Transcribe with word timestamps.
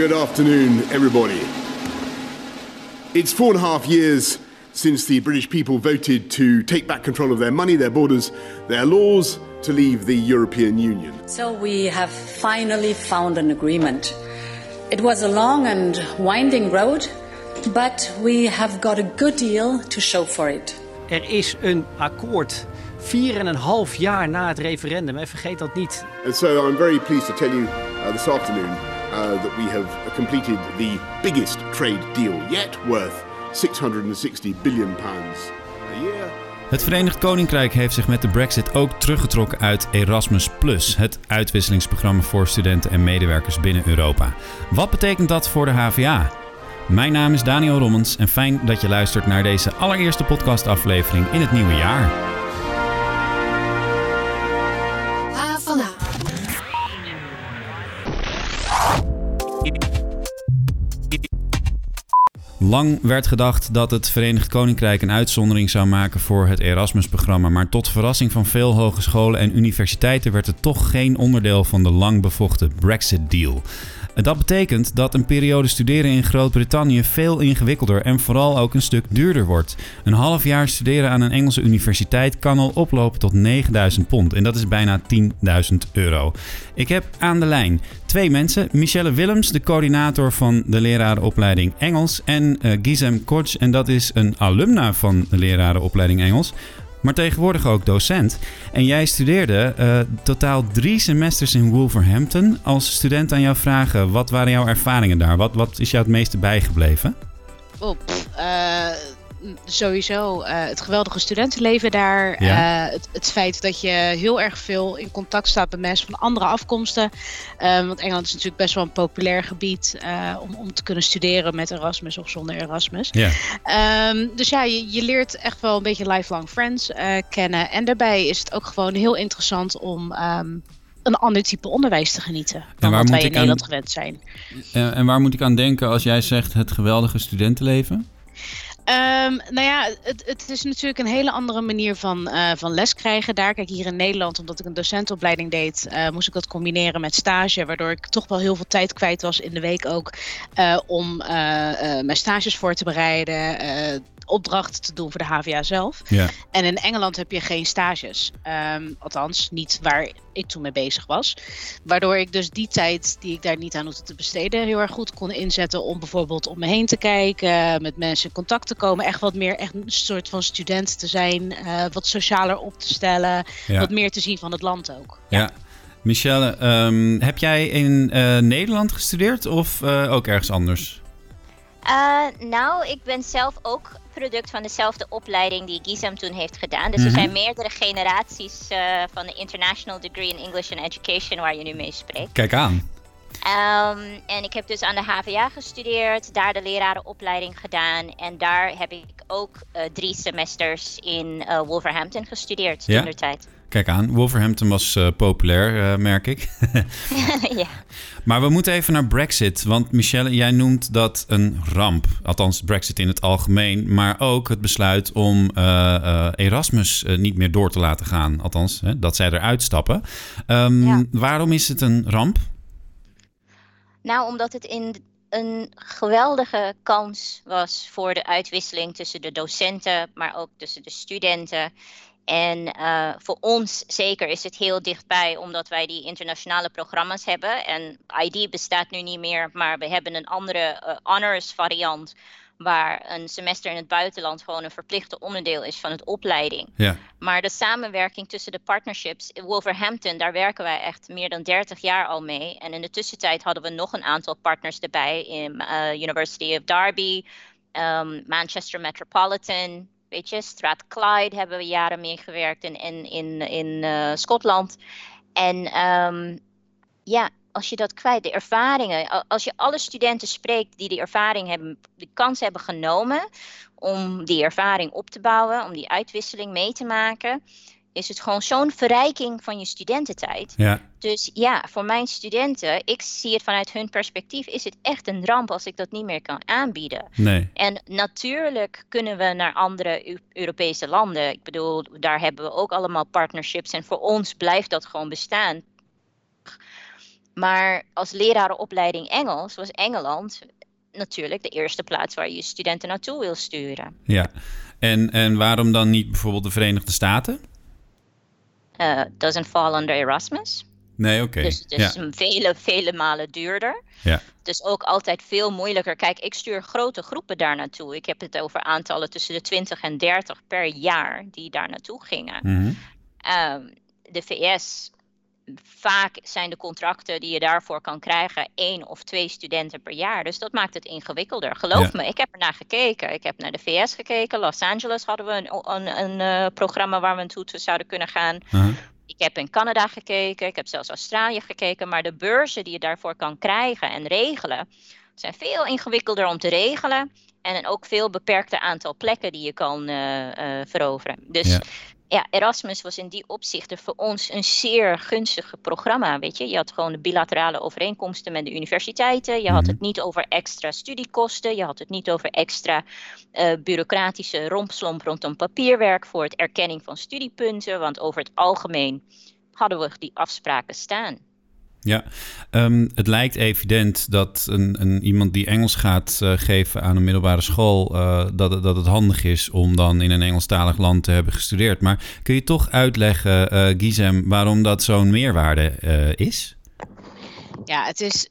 Good 0.00 0.12
afternoon, 0.12 0.78
everybody. 0.92 1.42
It's 3.12 3.34
four 3.34 3.48
and 3.52 3.56
a 3.56 3.60
half 3.60 3.86
years 3.86 4.38
since 4.72 5.04
the 5.04 5.20
British 5.20 5.50
people 5.50 5.76
voted 5.76 6.30
to 6.30 6.62
take 6.62 6.86
back 6.86 7.02
control 7.02 7.32
of 7.32 7.38
their 7.38 7.50
money, 7.50 7.76
their 7.76 7.90
borders, 7.90 8.32
their 8.66 8.86
laws, 8.86 9.38
to 9.60 9.74
leave 9.74 10.06
the 10.06 10.16
European 10.16 10.78
Union. 10.78 11.12
So 11.28 11.52
we 11.52 11.84
have 11.84 12.08
finally 12.08 12.94
found 12.94 13.36
an 13.36 13.50
agreement. 13.50 14.14
It 14.90 15.02
was 15.02 15.22
a 15.22 15.28
long 15.28 15.66
and 15.66 16.02
winding 16.18 16.70
road, 16.70 17.06
but 17.74 18.10
we 18.22 18.46
have 18.46 18.80
got 18.80 18.98
a 18.98 19.04
good 19.18 19.36
deal 19.36 19.80
to 19.80 20.00
show 20.00 20.24
for 20.24 20.48
it. 20.48 20.74
Er 21.10 21.22
is 21.28 21.56
een 21.60 21.84
akkoord. 21.98 22.66
Vier 22.98 23.36
en 23.36 23.46
een 23.46 23.56
half 23.56 23.94
jaar 23.94 24.28
na 24.28 24.48
het 24.48 24.58
referendum. 24.58 25.18
En 25.18 25.28
vergeet 25.28 25.58
dat 25.58 25.74
niet. 25.74 26.04
And 26.24 26.36
so 26.36 26.68
I'm 26.68 26.76
very 26.76 26.98
pleased 26.98 27.26
to 27.26 27.34
tell 27.34 27.50
you 27.50 27.62
uh, 27.62 28.12
this 28.12 28.28
afternoon 28.28 28.89
uh, 29.12 29.42
that 29.42 29.56
we 29.56 29.62
have 29.62 30.14
completed 30.14 30.58
the 30.76 30.98
biggest 31.22 31.58
trade 31.72 32.00
deal 32.14 32.40
yet, 32.50 32.78
worth 32.86 33.24
660 33.52 34.54
billion 34.62 34.94
pounds 34.94 35.50
a. 35.94 36.48
Het 36.68 36.82
Verenigd 36.82 37.18
Koninkrijk 37.18 37.72
heeft 37.72 37.94
zich 37.94 38.08
met 38.08 38.22
de 38.22 38.28
Brexit 38.28 38.74
ook 38.74 38.92
teruggetrokken 38.92 39.60
uit 39.60 39.88
Erasmus, 39.90 40.50
het 40.96 41.18
uitwisselingsprogramma 41.26 42.22
voor 42.22 42.46
studenten 42.46 42.90
en 42.90 43.04
medewerkers 43.04 43.60
binnen 43.60 43.82
Europa. 43.86 44.34
Wat 44.70 44.90
betekent 44.90 45.28
dat 45.28 45.48
voor 45.48 45.64
de 45.64 45.70
HVA? 45.70 46.30
Mijn 46.88 47.12
naam 47.12 47.32
is 47.32 47.42
Daniel 47.42 47.78
Rommens 47.78 48.16
en 48.16 48.28
fijn 48.28 48.60
dat 48.64 48.80
je 48.80 48.88
luistert 48.88 49.26
naar 49.26 49.42
deze 49.42 49.74
allereerste 49.74 50.24
podcastaflevering 50.24 51.26
in 51.32 51.40
het 51.40 51.52
nieuwe 51.52 51.74
jaar. 51.74 52.29
Lang 62.70 62.98
werd 63.02 63.26
gedacht 63.26 63.74
dat 63.74 63.90
het 63.90 64.10
Verenigd 64.10 64.48
Koninkrijk 64.48 65.02
een 65.02 65.10
uitzondering 65.10 65.70
zou 65.70 65.86
maken 65.86 66.20
voor 66.20 66.46
het 66.46 66.60
Erasmus-programma, 66.60 67.48
maar 67.48 67.68
tot 67.68 67.88
verrassing 67.88 68.32
van 68.32 68.46
veel 68.46 68.74
hogescholen 68.74 69.40
en 69.40 69.56
universiteiten 69.56 70.32
werd 70.32 70.46
het 70.46 70.62
toch 70.62 70.90
geen 70.90 71.16
onderdeel 71.16 71.64
van 71.64 71.82
de 71.82 71.90
lang 71.90 72.22
bevochten 72.22 72.72
Brexit-deal. 72.80 73.62
Dat 74.22 74.38
betekent 74.38 74.96
dat 74.96 75.14
een 75.14 75.24
periode 75.24 75.68
studeren 75.68 76.10
in 76.10 76.24
Groot-Brittannië 76.24 77.04
veel 77.04 77.40
ingewikkelder 77.40 78.02
en 78.02 78.20
vooral 78.20 78.58
ook 78.58 78.74
een 78.74 78.82
stuk 78.82 79.04
duurder 79.08 79.46
wordt. 79.46 79.76
Een 80.04 80.12
half 80.12 80.44
jaar 80.44 80.68
studeren 80.68 81.10
aan 81.10 81.20
een 81.20 81.30
Engelse 81.30 81.60
universiteit 81.60 82.38
kan 82.38 82.58
al 82.58 82.70
oplopen 82.74 83.18
tot 83.18 83.32
9000 83.32 84.08
pond 84.08 84.32
en 84.32 84.42
dat 84.42 84.56
is 84.56 84.68
bijna 84.68 85.00
10.000 85.14 85.76
euro. 85.92 86.32
Ik 86.74 86.88
heb 86.88 87.04
aan 87.18 87.40
de 87.40 87.46
lijn 87.46 87.80
twee 88.06 88.30
mensen. 88.30 88.68
Michelle 88.72 89.12
Willems, 89.12 89.52
de 89.52 89.60
coördinator 89.60 90.32
van 90.32 90.62
de 90.66 90.80
lerarenopleiding 90.80 91.72
Engels. 91.78 92.20
En 92.24 92.58
uh, 92.62 92.78
Gizem 92.82 93.24
Korts, 93.24 93.56
en 93.56 93.70
dat 93.70 93.88
is 93.88 94.10
een 94.14 94.34
alumna 94.38 94.92
van 94.92 95.26
de 95.30 95.38
lerarenopleiding 95.38 96.20
Engels 96.20 96.52
maar 97.00 97.14
tegenwoordig 97.14 97.66
ook 97.66 97.86
docent. 97.86 98.38
En 98.72 98.84
jij 98.84 99.06
studeerde 99.06 99.74
uh, 99.78 99.98
totaal 100.22 100.64
drie 100.72 100.98
semesters 100.98 101.54
in 101.54 101.70
Wolverhampton. 101.70 102.58
Als 102.62 102.94
student 102.94 103.32
aan 103.32 103.40
jou 103.40 103.56
vragen, 103.56 104.10
wat 104.10 104.30
waren 104.30 104.52
jouw 104.52 104.66
ervaringen 104.66 105.18
daar? 105.18 105.36
Wat, 105.36 105.54
wat 105.54 105.78
is 105.78 105.90
jou 105.90 106.02
het 106.02 106.12
meeste 106.12 106.38
bijgebleven? 106.38 107.14
Oh, 107.78 107.96
uh, 108.38 108.88
sowieso 109.64 110.42
uh, 110.42 110.48
het 110.48 110.80
geweldige 110.80 111.18
studentenleven 111.18 111.90
daar. 111.90 112.44
Ja. 112.44 112.86
Uh, 112.86 112.92
het, 112.92 113.08
het, 113.12 113.30
feit 113.30 113.62
dat 113.62 113.80
je 113.80 113.88
heel 113.88 114.40
erg 114.40 114.58
veel 114.58 114.96
in 114.96 115.10
contact 115.10 115.48
staat 115.48 115.70
met 115.70 115.80
mensen 115.80 116.06
van 116.06 116.18
andere 116.18 116.46
afkomsten. 116.46 117.10
Um, 117.58 117.86
want 117.86 118.00
Engeland 118.00 118.26
is 118.26 118.32
natuurlijk 118.32 118.62
best 118.62 118.74
wel 118.74 118.84
een 118.84 118.92
populair 118.92 119.42
gebied 119.44 119.98
om, 120.40 120.54
om 120.54 120.72
te 120.72 120.82
kunnen 120.82 121.04
studeren 121.04 121.54
met 121.54 121.70
Erasmus 121.70 122.18
of 122.18 122.30
zonder 122.30 122.56
Erasmus. 122.56 123.08
Ja. 123.10 123.30
Um, 124.10 124.30
dus 124.36 124.48
ja, 124.48 124.64
je, 124.64 124.90
je, 124.90 125.02
leert 125.02 125.36
echt 125.36 125.60
wel 125.60 125.76
een 125.76 125.82
beetje 125.82 126.12
lifelong 126.12 126.48
friends 126.48 126.90
kennen. 127.30 127.70
En 127.70 127.84
daarbij 127.84 128.26
is 128.26 128.38
het 128.38 128.52
ook 128.52 128.66
gewoon 128.66 128.94
heel 128.94 129.16
interessant 129.16 129.78
om. 129.78 130.12
Um, 130.12 130.62
een 131.02 131.14
ander 131.14 131.42
type 131.42 131.68
onderwijs 131.68 132.12
te 132.12 132.20
genieten 132.20 132.64
dan 132.78 132.90
wat 132.90 133.08
wij 133.08 133.22
in 133.22 133.30
Nederland 133.30 133.62
gewend 133.62 133.90
zijn. 133.90 134.20
en 134.72 135.06
waar 135.06 135.20
moet 135.20 135.34
ik 135.34 135.42
aan 135.42 135.54
denken 135.54 135.88
als 135.88 136.02
jij 136.02 136.20
zegt 136.20 136.52
het 136.52 136.72
geweldige 136.72 137.18
studentenleven? 137.18 138.06
Um, 138.90 139.40
nou 139.50 139.66
ja, 139.66 139.90
het, 140.02 140.22
het, 140.26 140.48
is 140.48 140.62
natuurlijk 140.62 140.98
een 140.98 141.06
hele 141.06 141.30
andere 141.30 141.60
manier 141.60 141.94
van, 141.94 142.28
uh, 142.28 142.50
van 142.56 142.74
les 142.74 142.94
krijgen 142.94 143.34
daar. 143.34 143.54
Kijk, 143.54 143.68
hier 143.68 143.86
in 143.86 143.96
Nederland, 143.96 144.38
omdat 144.38 144.60
ik 144.60 144.66
een 144.66 144.74
docentenopleiding 144.74 145.50
deed, 145.50 145.86
uh, 145.90 146.08
moest 146.08 146.28
ik 146.28 146.34
dat 146.34 146.46
combineren 146.46 147.00
met 147.00 147.14
stage. 147.14 147.66
Waardoor 147.66 147.90
ik 147.90 148.06
toch 148.06 148.28
wel 148.28 148.38
heel 148.38 148.56
veel 148.56 148.66
tijd 148.68 148.92
kwijt 148.92 149.22
was 149.22 149.40
in 149.40 149.54
de 149.54 149.60
week 149.60 149.86
ook 149.86 150.12
uh, 150.58 150.78
om 150.86 151.16
mijn 151.16 152.16
stages 152.16 152.56
voor 152.56 152.74
te 152.74 152.84
bereiden 152.84 153.58
opdrachten 154.30 154.82
te 154.82 154.92
doen 154.92 155.10
voor 155.10 155.20
de 155.20 155.26
HVA 155.26 155.62
zelf. 155.62 156.02
Ja. 156.08 156.28
En 156.50 156.64
in 156.64 156.76
Engeland 156.76 157.16
heb 157.16 157.32
je 157.32 157.40
geen 157.40 157.66
stages. 157.66 158.32
Um, 158.74 158.96
althans, 158.98 159.50
niet 159.50 159.78
waar 159.82 160.10
ik 160.32 160.46
toen 160.46 160.62
mee 160.62 160.72
bezig 160.72 161.06
was. 161.06 161.36
Waardoor 161.84 162.16
ik 162.16 162.32
dus 162.32 162.50
die 162.50 162.68
tijd 162.68 163.16
die 163.20 163.34
ik 163.34 163.42
daar 163.42 163.56
niet 163.56 163.74
aan 163.74 163.84
hoefde 163.84 164.02
te 164.02 164.14
besteden, 164.14 164.66
heel 164.66 164.78
erg 164.78 164.90
goed 164.90 165.14
kon 165.14 165.30
inzetten 165.30 165.84
om 165.84 165.98
bijvoorbeeld 165.98 166.46
om 166.46 166.58
me 166.58 166.66
heen 166.66 166.86
te 166.86 166.96
kijken, 166.96 167.82
met 167.82 167.96
mensen 167.96 168.28
in 168.28 168.34
contact 168.34 168.66
te 168.66 168.74
komen, 168.74 169.04
echt 169.04 169.20
wat 169.20 169.34
meer 169.34 169.56
echt 169.56 169.74
een 169.74 169.82
soort 169.86 170.28
van 170.28 170.42
student 170.42 170.98
te 170.98 171.06
zijn, 171.06 171.42
uh, 171.52 171.84
wat 171.92 172.06
socialer 172.06 172.58
op 172.58 172.78
te 172.78 172.94
stellen, 172.94 173.44
ja. 173.66 173.80
wat 173.80 173.90
meer 173.90 174.10
te 174.10 174.20
zien 174.20 174.38
van 174.38 174.52
het 174.52 174.62
land 174.62 174.90
ook. 174.90 175.18
ja. 175.28 175.38
ja. 175.38 175.50
Michelle, 176.02 176.56
um, 176.66 177.20
heb 177.20 177.38
jij 177.38 177.68
in 177.68 178.10
uh, 178.14 178.38
Nederland 178.38 178.92
gestudeerd 178.92 179.46
of 179.46 179.80
uh, 179.80 180.12
ook 180.12 180.26
ergens 180.26 180.50
anders? 180.50 181.02
Uh, 181.84 182.48
nou, 182.48 182.88
ik 182.88 183.02
ben 183.04 183.22
zelf 183.22 183.54
ook 183.62 183.99
product 184.14 184.50
van 184.50 184.62
dezelfde 184.62 185.06
opleiding 185.08 185.66
die 185.66 185.80
Gizem 185.82 186.18
toen 186.18 186.32
heeft 186.32 186.56
gedaan. 186.56 186.90
Dus 186.90 187.04
er 187.04 187.10
zijn 187.10 187.32
meerdere 187.32 187.70
generaties 187.70 188.68
uh, 188.70 189.02
van 189.12 189.26
de 189.26 189.32
International 189.32 190.00
Degree 190.00 190.28
in 190.28 190.36
English 190.36 190.72
and 190.72 190.80
Education 190.80 191.40
waar 191.40 191.56
je 191.56 191.62
nu 191.62 191.74
mee 191.74 191.92
spreekt. 191.92 192.32
Kijk 192.32 192.52
aan. 192.52 192.88
Um, 193.46 194.20
en 194.26 194.44
ik 194.44 194.52
heb 194.52 194.66
dus 194.66 194.82
aan 194.82 194.94
de 194.94 195.02
HVA 195.02 195.48
gestudeerd, 195.48 196.34
daar 196.34 196.52
de 196.52 196.62
lerarenopleiding 196.62 197.60
gedaan. 197.60 198.14
En 198.16 198.38
daar 198.38 198.78
heb 198.78 198.92
ik 198.92 199.04
ook 199.26 199.56
uh, 199.76 199.82
drie 199.92 200.14
semesters 200.14 200.98
in 200.98 201.44
uh, 201.48 201.60
Wolverhampton 201.60 202.26
gestudeerd 202.26 202.86
ja? 202.86 202.96
toen 202.96 203.10
de 203.10 203.16
tijd. 203.16 203.48
Kijk 203.70 203.88
aan, 203.88 204.10
Wolverhampton 204.10 204.68
was 204.68 204.96
uh, 204.96 205.08
populair, 205.16 205.92
uh, 205.92 205.96
merk 205.96 206.26
ik. 206.26 206.48
ja. 207.62 207.66
Maar 208.24 208.40
we 208.40 208.48
moeten 208.48 208.72
even 208.72 208.92
naar 208.92 209.06
Brexit. 209.06 209.62
Want 209.62 209.92
Michelle, 209.92 210.34
jij 210.34 210.50
noemt 210.50 210.92
dat 210.92 211.24
een 211.28 211.60
ramp. 211.72 212.06
Althans, 212.22 212.62
Brexit 212.62 212.98
in 212.98 213.08
het 213.08 213.20
algemeen. 213.20 213.94
Maar 213.94 214.20
ook 214.20 214.48
het 214.48 214.60
besluit 214.60 215.12
om 215.12 215.50
uh, 215.54 216.28
Erasmus 216.34 217.04
niet 217.16 217.36
meer 217.36 217.50
door 217.50 217.70
te 217.70 217.78
laten 217.78 218.06
gaan. 218.06 218.40
Althans, 218.40 218.80
hè, 218.80 218.98
dat 218.98 219.16
zij 219.16 219.26
eruit 219.26 219.62
stappen. 219.62 220.02
Um, 220.46 220.86
ja. 220.86 221.04
Waarom 221.10 221.52
is 221.52 221.68
het 221.68 221.80
een 221.80 222.04
ramp? 222.06 222.38
Nou, 224.02 224.28
omdat 224.28 224.52
het 224.52 224.64
in 224.64 224.96
een 225.28 225.72
geweldige 225.74 226.74
kans 226.82 227.42
was 227.44 227.88
voor 227.90 228.14
de 228.14 228.24
uitwisseling 228.24 228.94
tussen 228.94 229.20
de 229.20 229.32
docenten, 229.32 230.10
maar 230.14 230.36
ook 230.36 230.48
tussen 230.56 230.82
de 230.82 230.90
studenten. 230.90 231.72
En 232.24 232.74
uh, 232.80 233.10
voor 233.18 233.36
ons 233.40 233.84
zeker 233.86 234.28
is 234.28 234.42
het 234.42 234.56
heel 234.56 234.82
dichtbij, 234.82 235.36
omdat 235.36 235.68
wij 235.68 235.86
die 235.86 236.04
internationale 236.04 236.70
programma's 236.70 237.24
hebben. 237.24 237.66
En 237.66 237.98
ID 238.20 238.50
bestaat 238.50 238.90
nu 238.90 239.02
niet 239.02 239.18
meer, 239.18 239.50
maar 239.52 239.78
we 239.78 239.88
hebben 239.88 240.14
een 240.14 240.26
andere 240.26 240.82
uh, 240.86 240.96
honors 241.02 241.52
variant. 241.52 242.14
Waar 242.56 243.10
een 243.10 243.28
semester 243.28 243.70
in 243.70 243.76
het 243.76 243.88
buitenland 243.88 244.42
gewoon 244.42 244.64
een 244.64 244.70
verplichte 244.70 245.18
onderdeel 245.18 245.64
is 245.64 245.76
van 245.76 245.90
het 245.90 246.04
opleiding. 246.04 246.68
Ja. 246.76 246.96
Maar 247.18 247.42
de 247.42 247.48
samenwerking 247.48 248.28
tussen 248.28 248.52
de 248.52 248.58
partnerships, 248.58 249.30
Wolverhampton, 249.44 250.18
daar 250.18 250.32
werken 250.32 250.64
wij 250.64 250.80
echt 250.80 251.08
meer 251.08 251.28
dan 251.28 251.42
30 251.42 251.80
jaar 251.80 252.06
al 252.06 252.22
mee. 252.22 252.58
En 252.58 252.72
in 252.72 252.80
de 252.80 252.90
tussentijd 252.90 253.42
hadden 253.42 253.62
we 253.62 253.70
nog 253.70 253.92
een 253.92 254.04
aantal 254.04 254.34
partners 254.34 254.78
erbij 254.78 255.24
in 255.24 255.62
uh, 255.70 256.02
University 256.02 256.56
of 256.56 256.64
Derby, 256.64 257.24
um, 257.72 258.24
Manchester 258.26 258.80
Metropolitan, 258.80 259.88
Weet 260.10 260.28
je, 260.28 260.42
Strathclyde 260.42 261.36
hebben 261.36 261.58
we 261.58 261.66
jaren 261.66 262.00
mee 262.00 262.16
gewerkt 262.16 262.64
in, 262.64 262.74
in, 262.74 263.10
in, 263.10 263.40
in 263.40 263.66
uh, 263.66 264.10
Schotland. 264.14 264.76
En 265.32 265.86
um, 265.86 266.38
ja, 267.04 267.30
als 267.52 267.68
je 267.68 267.76
dat 267.76 267.94
kwijt, 267.94 268.22
de 268.22 268.30
ervaringen, 268.30 269.26
als 269.28 269.44
je 269.44 269.52
alle 269.56 269.78
studenten 269.78 270.28
spreekt 270.28 270.78
die 270.78 270.88
die 270.88 271.00
ervaring 271.00 271.48
hebben, 271.48 271.78
de 271.96 272.08
kans 272.14 272.40
hebben 272.40 272.60
genomen 272.60 273.28
om 273.74 274.24
die 274.24 274.42
ervaring 274.42 274.90
op 274.92 275.10
te 275.10 275.20
bouwen, 275.20 275.64
om 275.64 275.72
die 275.72 275.88
uitwisseling 275.88 276.52
mee 276.52 276.72
te 276.72 276.84
maken, 276.84 277.42
is 277.92 278.08
het 278.08 278.20
gewoon 278.20 278.42
zo'n 278.42 278.70
verrijking 278.70 279.44
van 279.44 279.58
je 279.58 279.64
studententijd. 279.64 280.54
Ja. 280.56 280.80
Dus 280.98 281.30
ja, 281.34 281.64
voor 281.68 281.84
mijn 281.84 282.06
studenten, 282.06 282.82
ik 282.84 283.02
zie 283.02 283.32
het 283.32 283.42
vanuit 283.42 283.72
hun 283.72 283.88
perspectief, 283.88 284.46
is 284.46 284.64
het 284.64 284.76
echt 284.82 285.08
een 285.08 285.24
ramp 285.24 285.50
als 285.50 285.66
ik 285.66 285.76
dat 285.76 285.90
niet 285.90 286.04
meer 286.04 286.22
kan 286.22 286.42
aanbieden. 286.48 287.04
Nee. 287.16 287.50
En 287.54 287.82
natuurlijk 287.84 288.84
kunnen 288.88 289.16
we 289.16 289.32
naar 289.32 289.52
andere 289.52 290.18
Europese 290.32 290.88
landen. 290.88 291.30
Ik 291.30 291.42
bedoel, 291.42 291.84
daar 292.00 292.20
hebben 292.20 292.44
we 292.44 292.52
ook 292.52 292.72
allemaal 292.72 293.04
partnerships 293.04 293.70
en 293.70 293.84
voor 293.84 293.98
ons 293.98 294.34
blijft 294.34 294.70
dat 294.70 294.86
gewoon 294.86 295.08
bestaan. 295.08 295.62
Maar 297.34 297.82
als 297.92 298.10
lerarenopleiding 298.10 299.08
Engels 299.08 299.54
was 299.54 299.70
Engeland 299.70 300.40
natuurlijk 300.92 301.42
de 301.42 301.48
eerste 301.48 301.82
plaats 301.82 302.14
waar 302.14 302.28
je 302.28 302.34
je 302.34 302.42
studenten 302.42 302.88
naartoe 302.88 303.20
wil 303.20 303.34
sturen. 303.34 303.96
Ja, 304.04 304.30
en, 304.78 305.10
en 305.10 305.36
waarom 305.36 305.72
dan 305.72 305.90
niet 305.90 306.10
bijvoorbeeld 306.10 306.42
de 306.42 306.50
Verenigde 306.50 306.92
Staten? 306.92 307.40
Uh, 308.80 309.02
doesn't 309.18 309.46
fall 309.46 309.74
under 309.74 309.96
Erasmus. 309.96 310.64
Nee, 310.96 311.22
oké. 311.22 311.42
Dus 311.42 311.58
het 311.58 311.72
is 311.72 311.96
vele, 312.10 312.54
vele 312.54 312.92
malen 312.92 313.30
duurder. 313.30 313.82
Ja. 314.02 314.22
Dus 314.42 314.64
ook 314.64 314.82
altijd 314.82 315.22
veel 315.22 315.50
moeilijker. 315.50 315.96
Kijk, 315.96 316.18
ik 316.18 316.34
stuur 316.34 316.62
grote 316.62 317.02
groepen 317.02 317.38
daar 317.38 317.56
naartoe. 317.56 317.96
Ik 317.96 318.06
heb 318.06 318.20
het 318.20 318.38
over 318.38 318.62
aantallen 318.62 319.10
tussen 319.10 319.34
de 319.34 319.40
20 319.40 319.80
en 319.80 319.98
30 319.98 320.42
per 320.46 320.64
jaar 320.64 321.24
die 321.30 321.50
daar 321.50 321.68
naartoe 321.68 322.04
gingen. 322.04 322.40
Mhm. 322.42 322.72
um, 323.52 323.72
de 324.02 324.22
VS, 324.22 324.90
vaak 325.62 326.18
zijn 326.22 326.50
de 326.50 326.56
contracten 326.56 327.20
die 327.20 327.32
je 327.32 327.38
daarvoor 327.38 327.80
kan 327.80 327.98
krijgen 327.98 328.48
één 328.54 328.88
of 328.88 329.02
twee 329.02 329.28
studenten 329.28 329.82
per 329.82 329.92
jaar. 329.92 330.24
Dus 330.24 330.38
dat 330.38 330.52
maakt 330.52 330.74
het 330.74 330.84
ingewikkelder. 330.84 331.56
Geloof 331.56 331.92
me, 331.92 332.06
ik 332.06 332.16
heb 332.16 332.28
er 332.32 332.38
naar 332.38 332.54
gekeken. 332.54 333.12
Ik 333.12 333.22
heb 333.22 333.38
naar 333.38 333.52
de 333.52 333.58
VS 333.58 333.94
gekeken. 333.94 334.38
Los 334.38 334.60
Angeles 334.60 335.04
hadden 335.04 335.26
we 335.26 335.32
een, 335.32 335.72
een, 335.74 335.98
een 335.98 336.20
uh, 336.20 336.46
programma 336.54 337.00
waar 337.00 337.14
we 337.14 337.20
naartoe 337.20 337.44
zouden 337.46 337.86
kunnen 337.86 338.08
gaan. 338.08 338.34
Uh 338.34 338.50
-huh. 338.50 338.74
Ik 339.06 339.18
heb 339.18 339.38
in 339.38 339.50
Canada 339.50 339.86
gekeken, 339.86 340.46
ik 340.46 340.56
heb 340.56 340.66
zelfs 340.66 340.88
Australië 340.88 341.40
gekeken, 341.40 341.88
maar 341.88 342.02
de 342.02 342.12
beurzen 342.12 342.64
die 342.64 342.72
je 342.72 342.78
daarvoor 342.78 343.14
kan 343.14 343.38
krijgen 343.38 343.90
en 343.90 344.06
regelen 344.06 344.68
zijn 345.14 345.34
veel 345.34 345.66
ingewikkelder 345.66 346.26
om 346.26 346.38
te 346.38 346.48
regelen 346.48 347.12
en 347.42 347.66
ook 347.66 347.86
veel 347.86 348.10
beperkter 348.10 348.58
aantal 348.58 348.94
plekken 348.96 349.32
die 349.32 349.42
je 349.42 349.52
kan 349.52 349.88
uh, 349.88 350.26
uh, 350.26 350.32
veroveren. 350.66 351.16
Dus 351.28 351.48
ja. 351.48 351.60
Ja. 352.10 352.26
Erasmus 352.30 352.82
was 352.82 352.98
in 352.98 353.08
die 353.08 353.24
opzichten 353.26 353.78
voor 353.78 353.94
ons 353.96 354.30
een 354.32 354.44
zeer 354.44 354.98
gunstig 354.98 355.54
programma. 355.62 356.18
Weet 356.18 356.38
je, 356.38 356.48
je 356.48 356.56
had 356.56 356.72
gewoon 356.72 356.92
de 356.92 356.98
bilaterale 356.98 357.60
overeenkomsten 357.60 358.32
met 358.32 358.44
de 358.44 358.54
universiteiten. 358.54 359.36
Je 359.36 359.42
Mhm. 359.42 359.54
had 359.54 359.66
het 359.66 359.80
niet 359.80 360.00
over 360.00 360.26
extra 360.28 360.70
studiekosten. 360.70 361.56
Je 361.56 361.64
had 361.64 361.78
het 361.78 361.88
niet 361.88 362.10
over 362.10 362.30
extra 362.30 362.84
uh, 363.32 363.52
bureaucratische 363.64 364.48
rompslomp 364.48 365.02
rondom 365.02 365.36
papierwerk 365.36 366.06
voor 366.06 366.22
het 366.22 366.36
erkenning 366.36 366.82
van 366.82 366.96
studiepunten. 366.96 367.80
Want 367.80 368.00
over 368.00 368.20
het 368.20 368.30
algemeen 368.34 369.02
hadden 369.52 369.78
we 369.78 369.90
die 369.98 370.10
afspraken 370.14 370.74
staan. 370.74 371.29
Ja, 371.82 372.04
um, 372.50 372.90
het 372.94 373.06
lijkt 373.06 373.34
evident 373.34 374.10
dat 374.10 374.46
een, 374.50 374.76
een, 374.80 375.04
iemand 375.04 375.32
die 375.32 375.46
Engels 375.46 375.74
gaat 375.74 376.20
uh, 376.22 376.32
geven 376.36 376.82
aan 376.82 376.96
een 376.96 377.04
middelbare 377.04 377.40
school, 377.40 377.94
uh, 377.94 378.24
dat, 378.34 378.62
dat 378.62 378.76
het 378.76 378.86
handig 378.86 379.24
is 379.24 379.50
om 379.50 379.76
dan 379.76 380.00
in 380.00 380.10
een 380.10 380.22
Engelstalig 380.22 380.78
land 380.78 381.02
te 381.02 381.10
hebben 381.10 381.32
gestudeerd. 381.32 381.80
Maar 381.80 382.04
kun 382.22 382.34
je 382.34 382.44
toch 382.44 382.70
uitleggen, 382.70 383.54
uh, 383.54 383.74
Gizem, 383.78 384.28
waarom 384.28 384.62
dat 384.62 384.82
zo'n 384.82 385.10
meerwaarde 385.10 385.72
is? 386.14 386.56
Ja, 387.64 387.84
het 387.84 388.00
is 388.00 388.28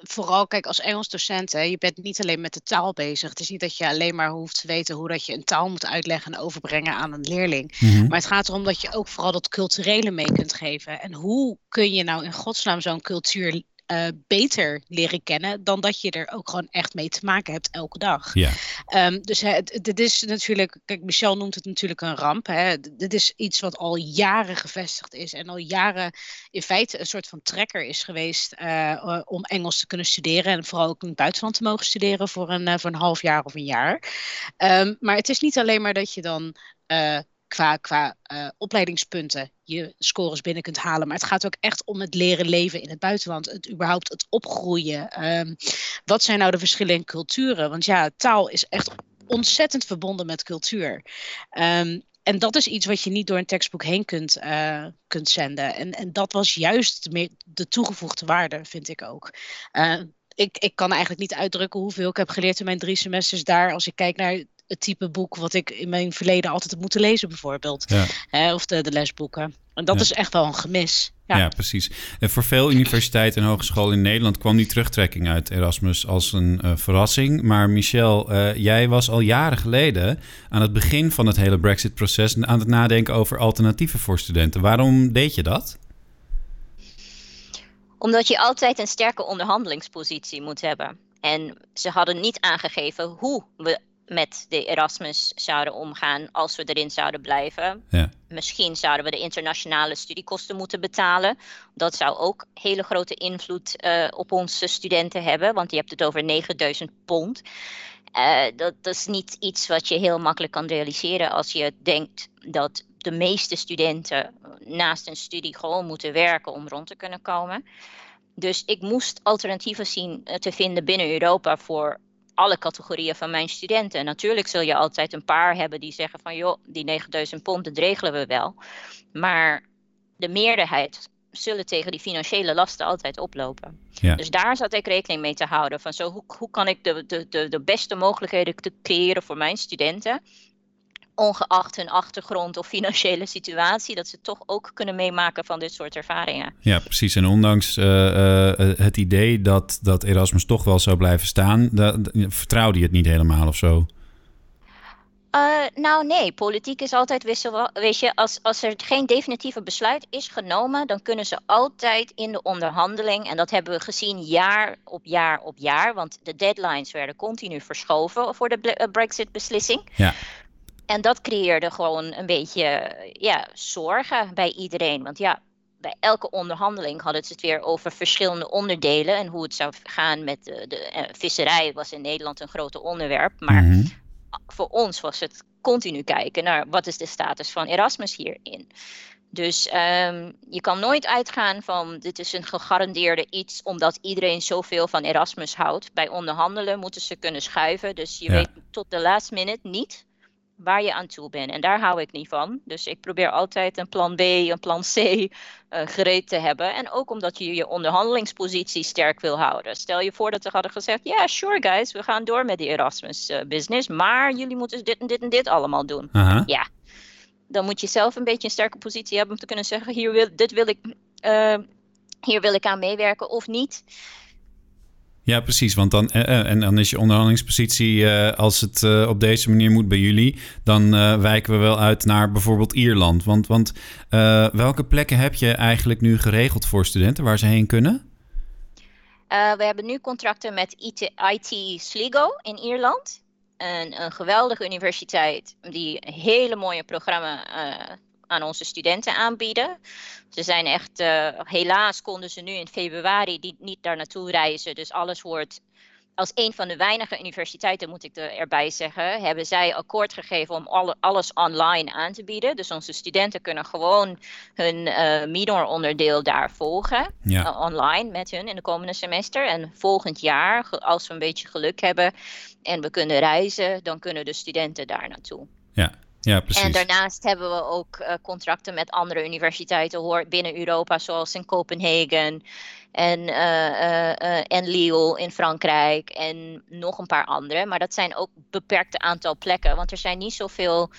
vooral, 0.00 0.46
kijk, 0.46 0.66
als 0.66 0.80
Engels 0.80 1.08
docent, 1.08 1.52
hè, 1.52 1.60
je 1.60 1.78
bent 1.78 2.02
niet 2.02 2.20
alleen 2.20 2.40
met 2.40 2.52
de 2.52 2.62
taal 2.62 2.92
bezig. 2.92 3.28
Het 3.28 3.40
is 3.40 3.50
niet 3.50 3.60
dat 3.60 3.76
je 3.76 3.88
alleen 3.88 4.14
maar 4.14 4.30
hoeft 4.30 4.60
te 4.60 4.66
weten 4.66 4.94
hoe 4.94 5.08
dat 5.08 5.26
je 5.26 5.32
een 5.32 5.44
taal 5.44 5.68
moet 5.68 5.86
uitleggen 5.86 6.32
en 6.32 6.38
overbrengen 6.38 6.94
aan 6.94 7.12
een 7.12 7.20
leerling. 7.28 7.76
Mhm. 7.80 8.06
Maar 8.06 8.18
het 8.18 8.26
gaat 8.26 8.48
erom 8.48 8.64
dat 8.64 8.80
je 8.80 8.92
ook 8.92 9.08
vooral 9.08 9.32
dat 9.32 9.48
culturele 9.48 10.10
mee 10.10 10.32
kunt 10.32 10.54
geven. 10.54 11.00
En 11.00 11.12
hoe 11.12 11.58
kun 11.68 11.92
je 11.92 12.04
nou 12.04 12.24
in 12.24 12.32
godsnaam 12.32 12.80
zo'n 12.80 13.00
cultuur 13.00 13.62
uh, 13.86 14.06
beter 14.26 14.82
leren 14.88 15.22
kennen 15.22 15.64
dan 15.64 15.80
dat 15.80 16.00
je 16.00 16.10
er 16.10 16.30
ook 16.32 16.50
gewoon 16.50 16.68
echt 16.70 16.94
mee 16.94 17.08
te 17.08 17.24
maken 17.24 17.52
hebt 17.52 17.68
elke 17.70 17.98
dag. 17.98 18.34
Ja. 18.34 18.50
Um, 19.06 19.22
dus 19.22 19.44
dit 19.64 20.00
is 20.00 20.22
natuurlijk, 20.22 20.78
kijk, 20.84 21.02
Michel 21.02 21.36
noemt 21.36 21.54
het 21.54 21.64
natuurlijk 21.64 22.00
een 22.00 22.16
ramp. 22.16 22.46
Hè. 22.46 22.80
Dit 22.80 23.14
is 23.14 23.32
iets 23.36 23.60
wat 23.60 23.76
al 23.76 23.96
jaren 23.96 24.56
gevestigd 24.56 25.14
is 25.14 25.32
en 25.32 25.48
al 25.48 25.56
jaren 25.56 26.12
in 26.50 26.62
feite 26.62 27.00
een 27.00 27.06
soort 27.06 27.26
van 27.26 27.42
trekker 27.42 27.84
is 27.84 28.02
geweest 28.02 28.54
uh, 28.58 29.20
om 29.24 29.42
Engels 29.42 29.78
te 29.78 29.86
kunnen 29.86 30.06
studeren 30.06 30.52
en 30.52 30.64
vooral 30.64 30.88
ook 30.88 31.02
in 31.02 31.08
het 31.08 31.16
buitenland 31.16 31.54
te 31.54 31.62
mogen 31.62 31.86
studeren 31.86 32.28
voor 32.28 32.50
een, 32.50 32.68
uh, 32.68 32.74
voor 32.78 32.90
een 32.90 32.96
half 32.96 33.22
jaar 33.22 33.44
of 33.44 33.54
een 33.54 33.64
jaar. 33.64 34.02
Um, 34.56 34.96
maar 35.00 35.16
het 35.16 35.28
is 35.28 35.40
niet 35.40 35.58
alleen 35.58 35.82
maar 35.82 35.94
dat 35.94 36.14
je 36.14 36.22
dan 36.22 36.54
qua, 37.54 37.76
qua 37.76 38.16
uh, 38.32 38.48
opleidingspunten 38.58 39.52
je 39.62 39.94
scores 39.98 40.40
binnen 40.40 40.62
kunt 40.62 40.76
halen. 40.76 41.08
Maar 41.08 41.16
het 41.16 41.26
gaat 41.26 41.46
ook 41.46 41.56
echt 41.60 41.84
om 41.84 42.00
het 42.00 42.14
leren 42.14 42.48
leven 42.48 42.82
in 42.82 42.88
het 42.88 42.98
buitenland. 42.98 43.46
Het 43.46 43.70
überhaupt 43.70 44.08
het 44.08 44.26
opgroeien. 44.28 45.24
Um, 45.24 45.56
wat 46.04 46.22
zijn 46.22 46.38
nou 46.38 46.50
de 46.50 46.58
verschillen 46.58 46.94
in 46.94 47.04
culturen? 47.04 47.70
Want 47.70 47.84
ja, 47.84 48.10
taal 48.16 48.48
is 48.48 48.64
echt 48.68 48.90
ontzettend 49.26 49.84
verbonden 49.84 50.26
met 50.26 50.42
cultuur. 50.42 51.04
Um, 51.50 52.02
en 52.22 52.38
dat 52.38 52.56
is 52.56 52.66
iets 52.66 52.86
wat 52.86 53.00
je 53.00 53.10
niet 53.10 53.26
door 53.26 53.38
een 53.38 53.46
tekstboek 53.46 53.84
heen 53.84 54.04
kunt, 54.04 54.36
uh, 54.36 54.86
kunt 55.06 55.28
zenden. 55.28 55.74
En, 55.74 55.92
en 55.92 56.12
dat 56.12 56.32
was 56.32 56.54
juist 56.54 57.12
de, 57.12 57.30
de 57.44 57.68
toegevoegde 57.68 58.26
waarde, 58.26 58.60
vind 58.64 58.88
ik 58.88 59.02
ook. 59.02 59.34
Uh, 59.72 60.00
ik, 60.34 60.58
ik 60.58 60.72
kan 60.74 60.90
eigenlijk 60.90 61.20
niet 61.20 61.34
uitdrukken 61.34 61.80
hoeveel 61.80 62.08
ik 62.08 62.16
heb 62.16 62.28
geleerd 62.28 62.58
in 62.58 62.64
mijn 62.64 62.78
drie 62.78 62.96
semesters 62.96 63.44
daar. 63.44 63.72
Als 63.72 63.86
ik 63.86 63.96
kijk 63.96 64.16
naar 64.16 64.42
het 64.66 64.80
type 64.80 65.10
boek 65.10 65.36
wat 65.36 65.54
ik 65.54 65.70
in 65.70 65.88
mijn 65.88 66.12
verleden 66.12 66.50
altijd 66.50 66.70
heb 66.70 66.80
moeten 66.80 67.00
lezen, 67.00 67.28
bijvoorbeeld. 67.28 67.84
Ja. 68.30 68.54
Of 68.54 68.66
de, 68.66 68.80
de 68.82 68.92
lesboeken. 68.92 69.54
En 69.74 69.84
dat 69.84 69.94
Ja. 69.96 70.00
is 70.02 70.12
echt 70.12 70.32
wel 70.32 70.44
een 70.44 70.54
gemis. 70.54 71.12
Ja. 71.26 71.36
Ja. 71.36 71.48
precies. 71.48 71.90
En 72.18 72.30
voor 72.30 72.44
veel 72.44 72.70
universiteiten 72.70 73.42
en 73.42 73.48
hogescholen 73.48 73.96
in 73.96 74.02
Nederland 74.02 74.38
kwam 74.38 74.56
die 74.56 74.66
terugtrekking 74.66 75.28
uit 75.28 75.50
Erasmus 75.50 76.06
als 76.06 76.32
een 76.32 76.60
eh, 76.60 76.72
verrassing. 76.76 77.42
Maar 77.42 77.70
Michel, 77.70 78.30
eh, 78.32 78.56
jij 78.56 78.88
was 78.88 79.10
al 79.10 79.20
jaren 79.20 79.58
geleden 79.58 80.20
aan 80.48 80.62
het 80.62 80.72
begin 80.72 81.10
van 81.10 81.26
het 81.26 81.36
hele 81.36 81.58
Brexit-proces 81.60 82.36
aan 82.40 82.58
het 82.58 82.68
nadenken 82.68 83.14
over 83.14 83.38
alternatieven 83.38 83.98
voor 83.98 84.18
studenten. 84.18 84.60
Waarom 84.60 85.12
deed 85.12 85.34
je 85.34 85.42
dat? 85.42 85.78
Omdat 87.98 88.28
je 88.28 88.38
altijd 88.38 88.78
een 88.78 88.86
sterke 88.86 89.24
onderhandelingspositie 89.24 90.42
moet 90.42 90.60
hebben. 90.60 90.98
En 91.20 91.56
ze 91.74 91.90
hadden 91.90 92.20
niet 92.20 92.40
aangegeven 92.40 93.04
hoe 93.04 93.44
we 93.56 93.78
met 94.06 94.46
de 94.48 94.64
Erasmus 94.64 95.32
zouden 95.34 95.74
omgaan 95.74 96.28
als 96.32 96.56
we 96.56 96.64
erin 96.64 96.90
zouden 96.90 97.20
blijven. 97.20 97.84
Ja. 97.90 98.10
Misschien 98.28 98.76
zouden 98.76 99.04
we 99.04 99.10
de 99.10 99.18
internationale 99.18 99.94
studiekosten 99.94 100.56
moeten 100.56 100.80
betalen. 100.80 101.38
Dat 101.74 101.94
zou 101.94 102.16
ook 102.16 102.46
hele 102.54 102.82
grote 102.82 103.14
invloed 103.14 103.84
uh, 103.84 104.08
op 104.10 104.32
onze 104.32 104.66
studenten 104.66 105.22
hebben, 105.22 105.54
want 105.54 105.70
je 105.70 105.76
hebt 105.76 105.90
het 105.90 106.04
over 106.04 106.24
9000 106.24 106.90
pond. 107.04 107.42
Uh, 108.16 108.42
dat, 108.56 108.74
dat 108.80 108.94
is 108.94 109.06
niet 109.06 109.36
iets 109.40 109.66
wat 109.66 109.88
je 109.88 109.98
heel 109.98 110.18
makkelijk 110.18 110.52
kan 110.52 110.66
realiseren 110.66 111.30
als 111.30 111.52
je 111.52 111.72
denkt 111.82 112.28
dat 112.48 112.84
de 113.04 113.10
meeste 113.10 113.56
studenten 113.56 114.34
naast 114.58 115.08
een 115.08 115.16
studie 115.16 115.56
gewoon 115.56 115.86
moeten 115.86 116.12
werken 116.12 116.52
om 116.52 116.68
rond 116.68 116.86
te 116.86 116.96
kunnen 116.96 117.22
komen. 117.22 117.64
Dus 118.34 118.62
ik 118.66 118.80
moest 118.80 119.20
alternatieven 119.22 119.86
zien 119.86 120.20
uh, 120.24 120.34
te 120.34 120.52
vinden 120.52 120.84
binnen 120.84 121.12
Europa 121.12 121.56
voor 121.56 122.00
alle 122.34 122.58
categorieën 122.58 123.14
van 123.14 123.30
mijn 123.30 123.48
studenten. 123.48 124.00
En 124.00 124.06
natuurlijk 124.06 124.46
zul 124.46 124.60
je 124.60 124.74
altijd 124.74 125.12
een 125.12 125.24
paar 125.24 125.56
hebben 125.56 125.80
die 125.80 125.92
zeggen 125.92 126.20
van 126.20 126.36
joh, 126.36 126.56
die 126.66 126.84
9000 126.84 127.42
pond, 127.42 127.64
dat 127.64 127.78
regelen 127.78 128.12
we 128.12 128.26
wel. 128.26 128.54
Maar 129.12 129.64
de 130.16 130.28
meerderheid 130.28 131.08
zullen 131.30 131.66
tegen 131.66 131.90
die 131.90 132.00
financiële 132.00 132.54
lasten 132.54 132.86
altijd 132.86 133.18
oplopen. 133.18 133.78
Ja. 133.90 134.14
Dus 134.14 134.30
daar 134.30 134.56
zat 134.56 134.72
ik 134.72 134.86
rekening 134.86 135.20
mee 135.20 135.34
te 135.34 135.44
houden. 135.44 135.80
Van 135.80 135.92
zo, 135.92 136.10
hoe, 136.10 136.24
hoe 136.26 136.50
kan 136.50 136.68
ik 136.68 136.84
de, 136.84 137.06
de, 137.06 137.28
de, 137.28 137.48
de 137.48 137.60
beste 137.60 137.94
mogelijkheden 137.94 138.56
te 138.56 138.72
creëren 138.82 139.22
voor 139.22 139.36
mijn 139.36 139.56
studenten? 139.56 140.22
Ongeacht 141.14 141.76
hun 141.76 141.90
achtergrond 141.90 142.56
of 142.56 142.66
financiële 142.66 143.26
situatie, 143.26 143.94
dat 143.94 144.08
ze 144.08 144.20
toch 144.22 144.38
ook 144.46 144.70
kunnen 144.74 144.94
meemaken 144.94 145.44
van 145.44 145.58
dit 145.58 145.72
soort 145.72 145.96
ervaringen. 145.96 146.54
Ja, 146.60 146.78
precies. 146.78 147.16
En 147.16 147.26
ondanks 147.26 147.76
uh, 147.76 147.84
uh, 147.84 148.52
het 148.76 148.96
idee 148.96 149.42
dat, 149.42 149.78
dat 149.82 150.04
Erasmus 150.04 150.44
toch 150.44 150.64
wel 150.64 150.78
zou 150.78 150.96
blijven 150.96 151.26
staan, 151.26 151.68
dat, 151.72 151.96
vertrouwde 152.12 152.78
je 152.78 152.84
het 152.84 152.92
niet 152.92 153.06
helemaal 153.06 153.48
of 153.48 153.56
zo? 153.56 153.86
Uh, 155.34 155.40
nou 155.74 156.06
nee, 156.06 156.32
politiek 156.32 156.82
is 156.82 156.92
altijd 156.92 157.24
wissel. 157.24 157.70
Weet 157.72 157.98
je, 157.98 158.14
als, 158.14 158.38
als 158.42 158.62
er 158.62 158.74
geen 158.76 159.06
definitieve 159.06 159.62
besluit 159.62 160.06
is 160.10 160.28
genomen, 160.28 160.86
dan 160.86 161.02
kunnen 161.02 161.26
ze 161.26 161.38
altijd 161.46 162.12
in 162.14 162.32
de 162.32 162.42
onderhandeling, 162.42 163.28
en 163.30 163.36
dat 163.36 163.50
hebben 163.50 163.72
we 163.72 163.80
gezien 163.80 164.20
jaar 164.20 164.76
op 164.84 165.00
jaar 165.04 165.40
op 165.40 165.54
jaar, 165.58 165.94
want 165.94 166.18
de 166.22 166.36
deadlines 166.36 166.92
werden 166.92 167.16
continu 167.16 167.60
verschoven 167.60 168.34
voor 168.34 168.48
de 168.48 168.88
Brexit-beslissing. 168.92 169.82
Ja. 169.94 170.14
En 170.86 171.00
dat 171.00 171.20
creëerde 171.20 171.70
gewoon 171.70 172.12
een 172.12 172.26
beetje 172.26 172.96
ja, 173.12 173.48
zorgen 173.52 174.34
bij 174.34 174.52
iedereen. 174.52 175.02
Want 175.02 175.18
ja, 175.18 175.42
bij 175.80 175.94
elke 176.00 176.30
onderhandeling 176.30 177.00
hadden 177.00 177.24
ze 177.24 177.32
het 177.32 177.42
weer 177.42 177.60
over 177.60 177.92
verschillende 177.92 178.50
onderdelen 178.50 179.16
en 179.16 179.26
hoe 179.26 179.42
het 179.42 179.54
zou 179.54 179.72
gaan 179.82 180.24
met 180.24 180.44
de, 180.44 180.64
de 180.68 180.92
uh, 180.96 181.02
visserij 181.12 181.72
was 181.72 181.92
in 181.92 182.00
Nederland 182.00 182.40
een 182.40 182.48
groot 182.48 182.76
onderwerp, 182.76 183.32
maar 183.38 183.62
mm 183.62 183.72
-hmm 183.72 184.02
voor 184.46 184.66
ons 184.66 185.00
was 185.00 185.20
het 185.20 185.44
continu 185.60 186.02
kijken 186.02 186.44
naar 186.44 186.64
wat 186.68 186.86
is 186.86 186.98
de 186.98 187.06
status 187.06 187.50
van 187.50 187.66
Erasmus 187.66 188.16
hierin. 188.16 188.68
Dus 189.30 189.66
um, 189.66 190.36
je 190.50 190.60
kan 190.60 190.80
nooit 190.80 191.06
uitgaan 191.06 191.62
van 191.62 191.98
dit 191.98 192.18
is 192.18 192.32
een 192.32 192.44
gegarandeerde 192.44 193.26
iets 193.30 193.62
omdat 193.62 193.98
iedereen 194.00 194.42
zoveel 194.42 194.88
van 194.88 195.02
Erasmus 195.02 195.54
houdt. 195.54 195.92
Bij 195.92 196.08
onderhandelen 196.08 196.78
moeten 196.78 197.00
ze 197.00 197.16
kunnen 197.16 197.42
schuiven. 197.42 197.94
Dus 197.94 198.18
je 198.18 198.24
Ja. 198.24 198.32
weet 198.32 198.48
tot 198.70 198.86
de 198.88 199.00
last 199.00 199.30
minute 199.30 199.68
niet 199.68 200.04
waar 200.56 200.82
je 200.82 200.94
aan 200.94 201.06
toe 201.06 201.30
bent. 201.30 201.50
En 201.50 201.60
daar 201.60 201.80
hou 201.80 202.00
ik 202.00 202.12
niet 202.12 202.28
van. 202.28 202.60
Dus 202.64 202.86
ik 202.86 203.00
probeer 203.00 203.30
altijd 203.30 203.78
een 203.78 203.88
plan 203.88 204.14
B, 204.14 204.20
een 204.20 204.60
plan 204.60 204.80
C 204.80 204.96
uh, 204.96 205.28
gereed 205.68 206.28
te 206.28 206.36
hebben. 206.36 206.74
En 206.74 206.90
ook 206.90 207.10
omdat 207.10 207.38
je 207.38 207.54
je 207.54 207.68
onderhandelingspositie 207.68 208.82
sterk 208.82 209.20
wil 209.20 209.38
houden. 209.38 209.76
Stel 209.76 210.00
je 210.00 210.12
voor 210.12 210.30
dat 210.30 210.42
ze 210.42 210.48
hadden 210.52 210.70
gezegd: 210.70 211.00
Ja, 211.02 211.14
yeah, 211.14 211.26
sure 211.26 211.62
guys, 211.62 211.92
we 211.92 212.02
gaan 212.02 212.24
door 212.24 212.44
met 212.44 212.58
die 212.58 212.68
Erasmus 212.68 213.30
uh, 213.30 213.40
business. 213.46 213.88
Maar 213.88 214.32
jullie 214.32 214.56
moeten 214.56 214.84
dit 214.84 214.98
en 214.98 215.06
dit 215.06 215.22
en 215.22 215.28
dit 215.28 215.48
allemaal 215.48 215.86
doen. 215.86 216.10
Ja. 216.46 216.66
Dan 217.48 217.64
moet 217.64 217.80
je 217.80 217.86
zelf 217.86 218.16
een 218.16 218.24
beetje 218.24 218.44
een 218.44 218.50
sterke 218.50 218.78
positie 218.78 219.16
hebben 219.16 219.34
om 219.34 219.40
te 219.40 219.46
kunnen 219.46 219.64
zeggen: 219.64 219.92
Hier 219.92 220.12
wil, 220.12 220.28
dit 220.32 220.52
wil 220.52 220.68
ik, 220.68 220.78
uh, 221.24 221.56
hier 222.20 222.40
wil 222.40 222.54
ik 222.54 222.66
aan 222.66 222.78
meewerken 222.78 223.30
of 223.30 223.46
niet. 223.46 223.84
Ja, 225.24 225.40
precies. 225.40 225.74
Want 225.74 225.90
dan, 225.90 226.10
uh, 226.12 226.50
en 226.50 226.60
dan 226.60 226.78
is 226.78 226.90
je 226.90 226.98
onderhandelingspositie, 226.98 227.96
uh, 227.96 228.32
als 228.32 228.60
het 228.60 229.06
op 229.08 229.20
deze 229.20 229.50
manier 229.50 229.70
moet 229.70 229.88
bij 229.88 229.98
jullie, 229.98 230.38
dan 230.64 230.90
wijken 231.20 231.52
we 231.52 231.58
wel 231.58 231.80
uit 231.80 232.04
naar 232.04 232.32
bijvoorbeeld 232.32 232.72
Ierland. 232.72 233.24
Want, 233.24 233.46
want 233.46 233.72
welke 234.52 234.84
plekken 234.84 235.18
heb 235.18 235.34
je 235.34 235.50
eigenlijk 235.52 236.00
nu 236.00 236.18
geregeld 236.18 236.66
voor 236.66 236.86
studenten 236.86 237.24
waar 237.24 237.38
ze 237.38 237.46
heen 237.46 237.66
kunnen? 237.66 238.08
we 239.28 239.64
hebben 239.64 239.86
nu 239.86 239.98
contracten 239.98 240.54
met 240.54 240.74
IT, 240.78 241.80
Sligo 241.80 242.28
in 242.42 242.58
Ierland. 242.58 243.22
Een, 243.56 244.02
een 244.02 244.12
geweldige 244.12 244.64
universiteit 244.64 245.56
die 245.60 245.98
hele 246.00 246.56
mooie 246.56 246.84
programma's 246.84 247.42
aan 248.26 248.42
onze 248.42 248.64
studenten 248.64 249.14
aanbieden. 249.14 249.78
Ze 250.30 250.42
zijn 250.42 250.66
echt, 250.66 251.00
uh, 251.00 251.28
helaas 251.36 252.02
konden 252.02 252.30
ze 252.30 252.40
nu 252.40 252.52
in 252.52 252.68
februari 252.68 253.38
die, 253.38 253.56
niet 253.58 253.82
daar 253.82 253.96
naartoe 253.96 254.30
reizen. 254.30 254.74
Dus 254.74 254.92
alles 254.92 255.22
wordt, 255.22 255.60
als 256.14 256.30
een 256.34 256.52
van 256.52 256.68
de 256.68 256.76
weinige 256.76 257.18
universiteiten 257.18 257.88
moet 257.88 258.04
ik 258.04 258.16
er, 258.16 258.36
erbij 258.36 258.70
zeggen, 258.70 259.20
hebben 259.20 259.46
zij 259.46 259.74
akkoord 259.74 260.12
gegeven 260.12 260.54
om 260.54 260.66
alle, 260.66 260.96
alles 261.00 261.32
online 261.32 261.92
aan 261.92 262.12
te 262.12 262.24
bieden. 262.24 262.56
Dus 262.56 262.70
onze 262.70 262.92
studenten 262.92 263.40
kunnen 263.40 263.64
gewoon 263.64 264.18
hun 264.54 264.76
uh, 264.76 265.24
minor 265.24 265.64
onderdeel 265.64 266.22
daar 266.22 266.50
volgen, 266.50 267.14
ja. 267.22 267.42
uh, 267.42 267.60
online 267.60 268.10
met 268.10 268.30
hun 268.30 268.48
in 268.48 268.56
de 268.56 268.62
komende 268.62 268.94
semester. 268.94 269.48
En 269.48 269.72
volgend 269.74 270.20
jaar, 270.20 270.68
als 270.70 271.06
we 271.06 271.12
een 271.12 271.18
beetje 271.18 271.48
geluk 271.48 271.80
hebben 271.80 272.12
en 272.62 272.80
we 272.80 272.90
kunnen 272.90 273.18
reizen, 273.18 273.82
dan 273.82 273.98
kunnen 273.98 274.24
de 274.24 274.32
studenten 274.32 274.86
daar 274.86 275.08
naartoe. 275.08 275.46
Ja, 275.72 275.92
ja, 276.24 276.40
precies. 276.40 276.62
En 276.62 276.72
daarnaast 276.72 277.22
hebben 277.22 277.50
we 277.50 277.64
ook 277.64 277.98
uh, 278.00 278.12
contracten 278.22 278.74
met 278.74 278.90
andere 278.90 279.24
universiteiten 279.24 280.00
hoor, 280.00 280.24
binnen 280.28 280.58
Europa, 280.58 280.98
zoals 280.98 281.34
in 281.34 281.44
Kopenhagen 281.44 282.42
en, 282.90 283.20
uh, 283.20 284.52
en 284.52 284.68
Lille 284.68 285.18
in 285.18 285.30
Frankrijk 285.30 286.10
en 286.10 286.62
nog 286.68 286.98
een 286.98 287.06
paar 287.06 287.24
andere. 287.24 287.66
Maar 287.66 287.78
dat 287.78 287.94
zijn 287.94 288.16
ook 288.16 288.30
beperkte 288.50 288.98
aantal 288.98 289.36
plekken, 289.36 289.76
want 289.76 289.90
er 289.90 289.98
zijn 289.98 290.18
niet 290.18 290.34
zoveel 290.34 290.90